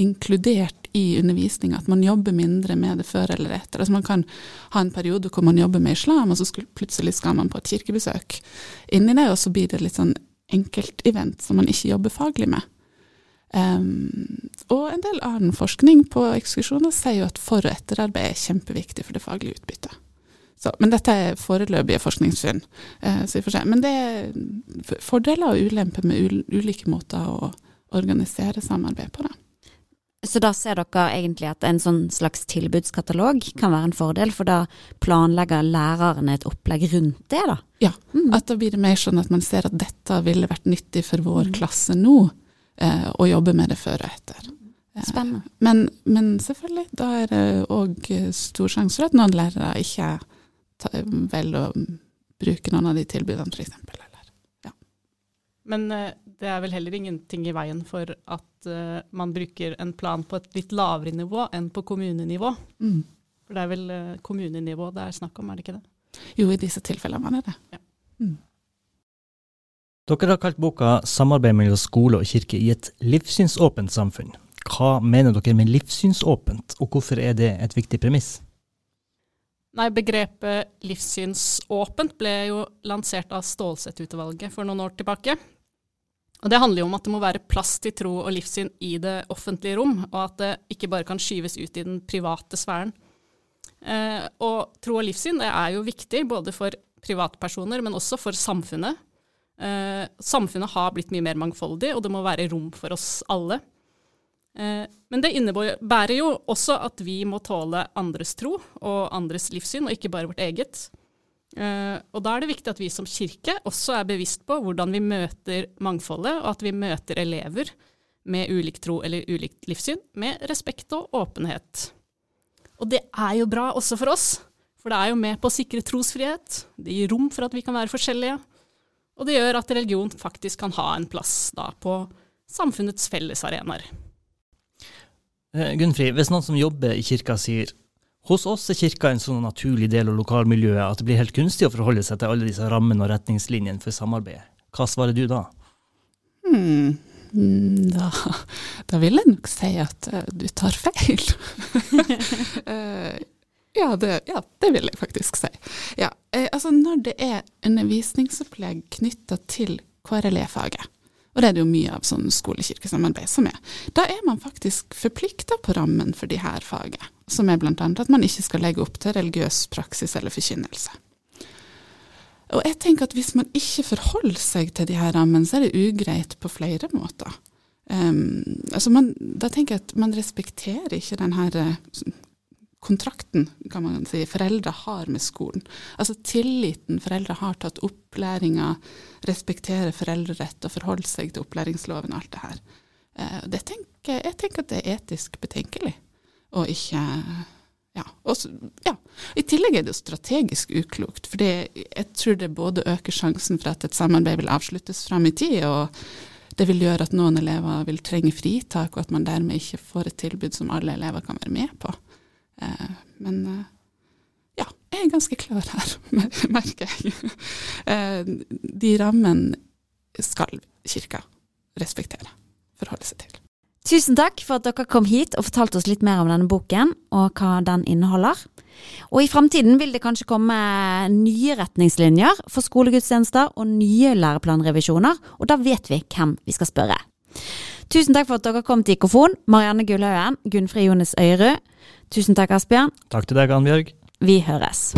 inkludert 0.00 0.88
i 0.96 1.18
undervisninga. 1.20 1.82
At 1.82 1.90
man 1.92 2.02
jobber 2.02 2.32
mindre 2.32 2.78
med 2.80 3.02
det 3.02 3.06
før 3.10 3.34
eller 3.34 3.58
etter. 3.58 3.82
Altså 3.82 3.92
Man 3.92 4.06
kan 4.06 4.24
ha 4.72 4.80
en 4.80 4.94
periode 4.94 5.28
hvor 5.28 5.44
man 5.44 5.60
jobber 5.60 5.82
med 5.84 5.98
islam, 5.98 6.32
og 6.32 6.40
så 6.40 6.48
plutselig 6.74 7.18
skal 7.18 7.36
man 7.36 7.52
på 7.52 7.60
et 7.60 7.74
kirkebesøk. 7.74 8.40
Inni 8.96 9.14
det, 9.14 9.28
og 9.28 9.38
så 9.38 9.52
blir 9.52 9.68
det 9.68 9.82
litt 9.84 10.00
sånn 10.00 10.16
enkeltevent 10.54 11.42
som 11.44 11.60
man 11.60 11.70
ikke 11.70 11.92
jobber 11.92 12.14
faglig 12.14 12.48
med. 12.50 12.66
Um, 13.50 14.50
og 14.70 14.92
en 14.92 15.02
del 15.02 15.18
annen 15.26 15.54
forskning 15.56 16.04
på 16.12 16.22
ekskursjoner 16.36 16.94
sier 16.94 17.22
jo 17.22 17.30
at 17.30 17.40
for- 17.42 17.66
og 17.66 17.72
etterarbeid 17.72 18.30
er 18.30 18.38
kjempeviktig 18.38 19.04
for 19.06 19.16
det 19.16 19.24
faglige 19.24 19.58
utbyttet. 19.58 19.96
Så, 20.60 20.70
men 20.78 20.92
dette 20.92 21.10
er 21.10 21.40
foreløpige 21.40 22.02
forskningsfunn. 22.02 22.60
Uh, 23.02 23.24
får 23.26 23.54
se. 23.56 23.64
Men 23.64 23.82
det 23.82 23.90
er 23.90 25.00
fordeler 25.02 25.54
og 25.54 25.70
ulemper 25.70 26.06
med 26.06 26.44
ulike 26.52 26.90
måter 26.92 27.26
å 27.26 27.50
organisere 27.96 28.62
samarbeid 28.62 29.10
på. 29.12 29.24
det. 29.26 29.34
Så 30.26 30.40
da 30.42 30.50
ser 30.52 30.76
dere 30.76 31.06
egentlig 31.16 31.48
at 31.48 31.64
en 31.64 31.78
sånn 31.80 32.02
slags 32.12 32.42
tilbudskatalog 32.50 33.40
kan 33.56 33.72
være 33.72 33.88
en 33.88 33.96
fordel, 33.96 34.32
for 34.36 34.48
da 34.48 34.58
planlegger 35.00 35.64
lærerne 35.64 36.34
et 36.36 36.44
opplegg 36.48 36.84
rundt 36.92 37.22
det, 37.32 37.40
da? 37.48 37.56
Ja, 37.80 37.92
mm. 38.12 38.28
at 38.36 38.50
da 38.50 38.58
blir 38.60 38.74
det 38.74 38.82
mer 38.82 39.00
sånn 39.00 39.20
at 39.22 39.30
man 39.32 39.40
ser 39.44 39.70
at 39.70 39.78
dette 39.80 40.20
ville 40.26 40.50
vært 40.50 40.68
nyttig 40.68 41.06
for 41.08 41.24
vår 41.24 41.48
mm. 41.48 41.54
klasse 41.56 41.96
nå, 41.96 42.18
eh, 42.84 43.08
å 43.16 43.30
jobbe 43.30 43.56
med 43.56 43.72
det 43.72 43.80
før 43.80 44.04
og 44.04 44.12
etter. 44.12 44.52
Spennende. 45.00 45.40
Men, 45.64 45.86
men 46.04 46.34
selvfølgelig, 46.42 46.90
da 47.00 47.08
er 47.22 47.32
det 47.32 47.44
òg 47.72 48.12
stor 48.36 48.68
sjanse 48.68 49.00
for 49.00 49.08
at 49.08 49.16
noen 49.16 49.32
lærere 49.32 49.72
ikke 49.80 50.18
velger 51.32 51.70
å 51.70 51.86
bruke 52.40 52.72
noen 52.74 52.92
av 52.92 53.00
de 53.00 53.06
tilbudene, 53.08 53.52
f.eks. 53.56 54.09
Men 55.68 55.86
uh, 55.92 56.10
det 56.40 56.48
er 56.48 56.60
vel 56.64 56.74
heller 56.74 56.96
ingenting 56.96 57.46
i 57.48 57.54
veien 57.56 57.82
for 57.88 58.08
at 58.08 58.68
uh, 58.68 59.00
man 59.16 59.34
bruker 59.36 59.76
en 59.82 59.92
plan 59.92 60.24
på 60.24 60.40
et 60.40 60.48
litt 60.56 60.74
lavere 60.76 61.12
nivå 61.14 61.48
enn 61.56 61.68
på 61.74 61.84
kommunenivå. 61.92 62.54
Mm. 62.80 63.00
For 63.46 63.56
det 63.56 63.64
er 63.64 63.72
vel 63.72 63.88
uh, 63.90 64.20
kommunenivå 64.26 64.92
det 64.96 65.06
er 65.06 65.18
snakk 65.20 65.40
om, 65.42 65.50
er 65.50 65.58
det 65.58 65.66
ikke 65.66 65.78
det? 65.78 65.84
Jo, 66.40 66.48
i 66.50 66.60
disse 66.60 66.82
tilfellene 66.84 67.30
er 67.30 67.40
det 67.40 67.50
det. 67.50 67.56
Ja. 67.76 67.82
Mm. 68.20 68.38
Dere 70.10 70.32
har 70.32 70.40
kalt 70.42 70.58
boka 70.58 71.00
'Samarbeid 71.06 71.54
mellom 71.54 71.78
skole 71.78 72.18
og 72.18 72.26
kirke 72.26 72.58
i 72.58 72.72
et 72.72 72.90
livssynsåpent 72.98 73.92
samfunn'. 73.94 74.32
Hva 74.66 74.98
mener 75.00 75.32
dere 75.32 75.54
med 75.54 75.70
livssynsåpent, 75.70 76.74
og 76.80 76.90
hvorfor 76.90 77.18
er 77.18 77.32
det 77.34 77.52
et 77.62 77.76
viktig 77.76 78.00
premiss? 78.00 78.40
Nei, 79.78 79.86
begrepet 79.94 80.82
livssynsåpent 80.82 82.16
ble 82.18 82.32
jo 82.48 82.62
lansert 82.90 83.30
av 83.30 83.44
Stålsett-utvalget 83.46 84.50
for 84.50 84.66
noen 84.66 84.82
år 84.82 84.96
tilbake. 84.98 85.36
Og 86.40 86.50
Det 86.50 86.58
handler 86.58 86.82
jo 86.82 86.88
om 86.88 86.96
at 86.96 87.04
det 87.04 87.12
må 87.12 87.20
være 87.22 87.42
plass 87.52 87.76
til 87.84 87.92
tro 87.94 88.14
og 88.22 88.32
livssyn 88.32 88.70
i 88.80 88.96
det 88.98 89.28
offentlige 89.30 89.76
rom, 89.78 90.00
og 90.08 90.20
at 90.24 90.36
det 90.40 90.50
ikke 90.74 90.88
bare 90.90 91.06
kan 91.06 91.20
skyves 91.20 91.58
ut 91.60 91.76
i 91.76 91.84
den 91.84 92.00
private 92.00 92.58
sfæren. 92.58 92.94
Eh, 93.80 94.24
og 94.42 94.72
tro 94.82 94.96
og 94.98 95.06
livssyn 95.06 95.40
er 95.44 95.76
jo 95.76 95.84
viktig 95.86 96.24
både 96.28 96.52
for 96.56 96.74
privatpersoner, 97.04 97.84
men 97.84 97.94
også 97.96 98.18
for 98.20 98.36
samfunnet. 98.36 98.98
Eh, 99.60 100.08
samfunnet 100.18 100.72
har 100.72 100.94
blitt 100.96 101.12
mye 101.12 101.24
mer 101.28 101.38
mangfoldig, 101.38 101.92
og 101.94 102.02
det 102.02 102.12
må 102.12 102.24
være 102.24 102.48
rom 102.50 102.70
for 102.72 102.96
oss 102.96 103.20
alle. 103.30 103.60
Eh, 104.58 104.86
men 105.10 105.22
det 105.22 105.32
innebærer 105.36 106.16
jo 106.18 106.32
også 106.50 106.78
at 106.86 107.02
vi 107.06 107.20
må 107.28 107.40
tåle 107.44 107.84
andres 107.98 108.34
tro 108.38 108.56
og 108.58 109.00
andres 109.14 109.50
livssyn, 109.54 109.86
og 109.86 109.94
ikke 109.94 110.10
bare 110.12 110.30
vårt 110.30 110.42
eget. 110.42 110.88
Eh, 111.56 111.96
og 112.14 112.22
da 112.22 112.34
er 112.34 112.44
det 112.44 112.52
viktig 112.52 112.70
at 112.70 112.82
vi 112.82 112.90
som 112.92 113.08
kirke 113.08 113.56
også 113.66 113.96
er 113.98 114.10
bevisst 114.10 114.44
på 114.46 114.60
hvordan 114.62 114.94
vi 114.94 115.02
møter 115.02 115.70
mangfoldet, 115.82 116.36
og 116.42 116.52
at 116.54 116.66
vi 116.66 116.74
møter 116.74 117.18
elever 117.22 117.72
med 118.30 118.52
ulik 118.52 118.78
tro 118.84 119.00
eller 119.06 119.24
ulikt 119.30 119.66
livssyn 119.70 119.98
med 120.20 120.44
respekt 120.50 120.92
og 120.94 121.08
åpenhet. 121.16 121.90
Og 122.80 122.88
det 122.92 123.02
er 123.10 123.34
jo 123.40 123.48
bra 123.50 123.70
også 123.76 123.98
for 124.00 124.12
oss, 124.12 124.28
for 124.80 124.92
det 124.92 124.98
er 125.00 125.10
jo 125.10 125.18
med 125.20 125.40
på 125.40 125.50
å 125.50 125.52
sikre 125.52 125.82
trosfrihet. 125.84 126.62
Det 126.80 126.94
gir 126.94 127.10
rom 127.12 127.28
for 127.32 127.44
at 127.44 127.56
vi 127.56 127.64
kan 127.64 127.76
være 127.76 127.92
forskjellige, 127.92 128.38
og 129.20 129.28
det 129.28 129.36
gjør 129.36 129.58
at 129.58 129.74
religion 129.76 130.12
faktisk 130.12 130.62
kan 130.62 130.72
ha 130.78 130.94
en 130.94 131.08
plass 131.10 131.50
da 131.56 131.68
på 131.82 132.04
samfunnets 132.50 133.10
fellesarenaer. 133.12 133.84
Eh, 135.56 135.74
Gunnfri, 135.78 136.12
hvis 136.14 136.30
noen 136.30 136.44
som 136.46 136.58
jobber 136.58 136.94
i 136.94 137.02
kirka 137.02 137.34
sier 137.40 137.72
hos 138.28 138.44
oss 138.46 138.68
er 138.70 138.78
kirka 138.78 139.10
en 139.10 139.22
sånn 139.22 139.40
naturlig 139.42 139.88
del 139.90 140.12
av 140.12 140.18
lokalmiljøet 140.18 140.82
at 140.84 141.00
det 141.00 141.06
blir 141.08 141.18
helt 141.18 141.34
kunstig 141.34 141.66
å 141.66 141.72
forholde 141.72 142.04
seg 142.06 142.20
til 142.20 142.30
alle 142.30 142.46
disse 142.46 142.66
rammene 142.70 143.02
og 143.02 143.10
retningslinjene 143.10 143.82
for 143.82 143.96
samarbeidet. 143.96 144.44
Hva 144.76 144.86
svarer 144.86 145.16
du 145.16 145.24
da? 145.30 145.46
Hmm. 146.46 146.98
Da, 147.30 148.10
da, 148.90 148.98
vil 148.98 149.18
jeg 149.18 149.30
nok 149.30 149.48
si 149.50 149.70
at 149.78 150.08
uh, 150.12 150.22
du 150.34 150.46
tar 150.50 150.74
feil. 150.74 151.22
uh, 151.94 153.14
ja, 153.80 153.88
det, 154.02 154.16
ja, 154.30 154.42
det, 154.62 154.72
vil 154.74 154.90
jeg 154.90 154.98
faktisk 154.98 155.38
si. 155.38 155.50
Ja, 155.98 156.10
uh, 156.36 156.46
altså 156.50 156.74
når 156.74 157.04
det 157.06 157.16
er 157.22 157.42
undervisningsopplegg 157.66 158.82
knytta 158.98 159.38
til 159.50 159.78
KRLE-faget, 160.06 160.90
og 161.34 161.42
det 161.42 161.48
er 161.48 161.54
det 161.56 161.62
jo 161.62 161.70
mye 161.70 161.92
av 161.94 162.06
sånn 162.06 162.26
skole-kirke-samarbeid 162.34 163.30
som 163.30 163.46
er. 163.46 163.58
Da 163.94 164.06
er 164.10 164.18
man 164.26 164.40
faktisk 164.42 164.96
forplikta 164.98 165.60
på 165.62 165.76
rammen 165.76 166.10
for 166.16 166.30
de 166.30 166.40
her 166.42 166.64
faget, 166.66 167.04
som 167.30 167.50
er 167.50 167.60
bl.a. 167.60 167.74
at 167.76 168.10
man 168.10 168.26
ikke 168.26 168.46
skal 168.46 168.64
legge 168.66 168.82
opp 168.82 168.98
til 168.98 169.14
religiøs 169.14 169.68
praksis 169.70 170.16
eller 170.18 170.34
forkynnelse. 170.34 170.96
Og 172.50 172.64
jeg 172.66 172.80
tenker 172.82 173.06
at 173.06 173.14
hvis 173.14 173.36
man 173.38 173.46
ikke 173.54 173.86
forholder 173.92 174.40
seg 174.42 174.72
til 174.74 174.88
de 174.90 174.98
her 174.98 175.14
rammene, 175.14 175.46
så 175.46 175.60
er 175.60 175.68
det 175.68 175.78
ugreit 175.78 176.34
på 176.42 176.50
flere 176.50 176.90
måter. 176.90 177.30
Um, 177.90 178.42
altså 178.74 178.90
man, 178.94 179.12
da 179.18 179.48
tenker 179.50 179.76
jeg 179.76 179.84
at 179.84 179.94
man 179.98 180.14
respekterer 180.14 180.94
ikke 180.94 181.18
den 181.18 181.34
her 181.34 181.56
uh, 181.58 182.02
kontrakten 182.80 183.46
kan 183.70 183.84
man 183.84 184.06
si, 184.08 184.22
foreldre 184.28 184.72
har 184.84 185.10
med 185.12 185.22
skolen. 185.22 185.62
Altså 186.00 186.16
tilliten 186.24 187.00
foreldre 187.02 187.36
har 187.42 187.58
til 187.60 187.72
at 187.72 187.80
opplæringa 187.86 188.72
respekterer 189.28 189.92
foreldrerett 189.96 190.64
og 190.64 190.74
forholder 190.78 191.08
seg 191.08 191.34
til 191.34 191.44
opplæringsloven 191.44 192.14
og 192.14 192.22
alt 192.22 192.32
det 192.34 192.44
her. 192.46 192.60
Uh, 193.20 193.40
det 193.52 193.62
tenker, 193.68 194.20
jeg 194.24 194.36
tenker 194.40 194.64
at 194.64 194.72
det 194.72 194.80
er 194.80 194.96
etisk 194.96 195.36
betenkelig, 195.42 195.92
og 196.56 196.70
ikke 196.72 197.02
ja, 197.98 198.04
også, 198.22 198.52
ja. 198.86 198.94
I 199.36 199.42
tillegg 199.42 199.76
er 199.76 199.84
det 199.84 199.92
jo 199.92 199.98
strategisk 199.98 200.70
uklokt, 200.78 201.26
for 201.28 201.42
jeg 201.42 202.06
tror 202.14 202.36
det 202.38 202.52
både 202.54 202.86
øker 202.86 203.14
sjansen 203.14 203.58
for 203.58 203.72
at 203.72 203.84
et 203.84 203.98
samarbeid 203.98 204.40
vil 204.40 204.52
avsluttes 204.52 205.02
fram 205.08 205.26
i 205.26 205.34
tid, 205.34 205.64
og 205.66 205.90
det 206.58 206.68
vil 206.70 206.84
gjøre 206.84 207.08
at 207.08 207.16
noen 207.16 207.40
elever 207.40 207.82
vil 207.88 207.98
trenge 208.06 208.32
fritak, 208.36 208.94
og 208.94 209.04
at 209.04 209.10
man 209.14 209.26
dermed 209.26 209.58
ikke 209.58 209.82
får 209.90 210.10
et 210.10 210.18
tilbud 210.22 210.54
som 210.54 210.70
alle 210.74 210.94
elever 210.94 211.24
kan 211.26 211.38
være 211.42 211.54
med 211.54 211.74
på. 211.82 211.92
Men 213.20 213.42
eh, 213.46 213.64
ja, 214.62 214.68
jeg 214.94 215.04
er 215.04 215.12
ganske 215.12 215.38
klar 215.40 215.64
her, 215.74 215.96
merker 216.56 216.86
jeg. 216.88 217.14
Eh, 217.90 218.26
de 218.52 218.90
rammene 219.00 219.56
skal 220.20 220.60
kirka 220.84 221.22
respektere, 221.80 222.28
forholde 222.78 223.08
seg 223.08 223.22
til. 223.22 223.38
Tusen 223.88 224.14
takk 224.18 224.42
for 224.44 224.60
at 224.60 224.66
dere 224.66 224.84
kom 224.84 225.06
hit 225.08 225.32
og 225.40 225.46
fortalte 225.46 225.80
oss 225.80 225.88
litt 225.88 226.02
mer 226.04 226.20
om 226.20 226.28
denne 226.28 226.48
boken, 226.50 226.92
og 227.16 227.40
hva 227.40 227.62
den 227.64 227.86
inneholder. 227.88 228.36
Og 229.08 229.24
i 229.24 229.30
fremtiden 229.30 229.80
vil 229.80 229.94
det 229.94 230.02
kanskje 230.04 230.28
komme 230.28 230.56
nye 231.14 231.56
retningslinjer 231.58 232.44
for 232.52 232.64
skolegudstjenester 232.64 233.56
og 233.56 233.70
nye 233.72 234.12
læreplanrevisjoner, 234.18 235.16
og 235.40 235.50
da 235.50 235.56
vet 235.60 235.90
vi 235.90 236.02
hvem 236.04 236.36
vi 236.44 236.54
skal 236.56 236.68
spørre. 236.68 237.00
Tusen 237.90 238.14
takk 238.14 238.28
for 238.28 238.38
at 238.38 238.46
dere 238.46 238.62
kom 238.66 238.84
til 238.84 238.98
Ikofon, 238.98 239.34
Marianne 239.50 239.86
Gullhaugen, 239.88 240.38
Gunnfrid 240.46 240.86
Jones 240.86 241.16
Øyrud. 241.18 241.58
Tusen 242.10 242.34
takk, 242.34 242.50
Asbjørn. 242.56 242.90
Takk 243.14 243.28
til 243.30 243.38
deg, 243.38 243.52
Ann 243.54 243.66
Bjørg. 243.68 243.92
Vi 244.18 244.40
høres. 244.42 244.90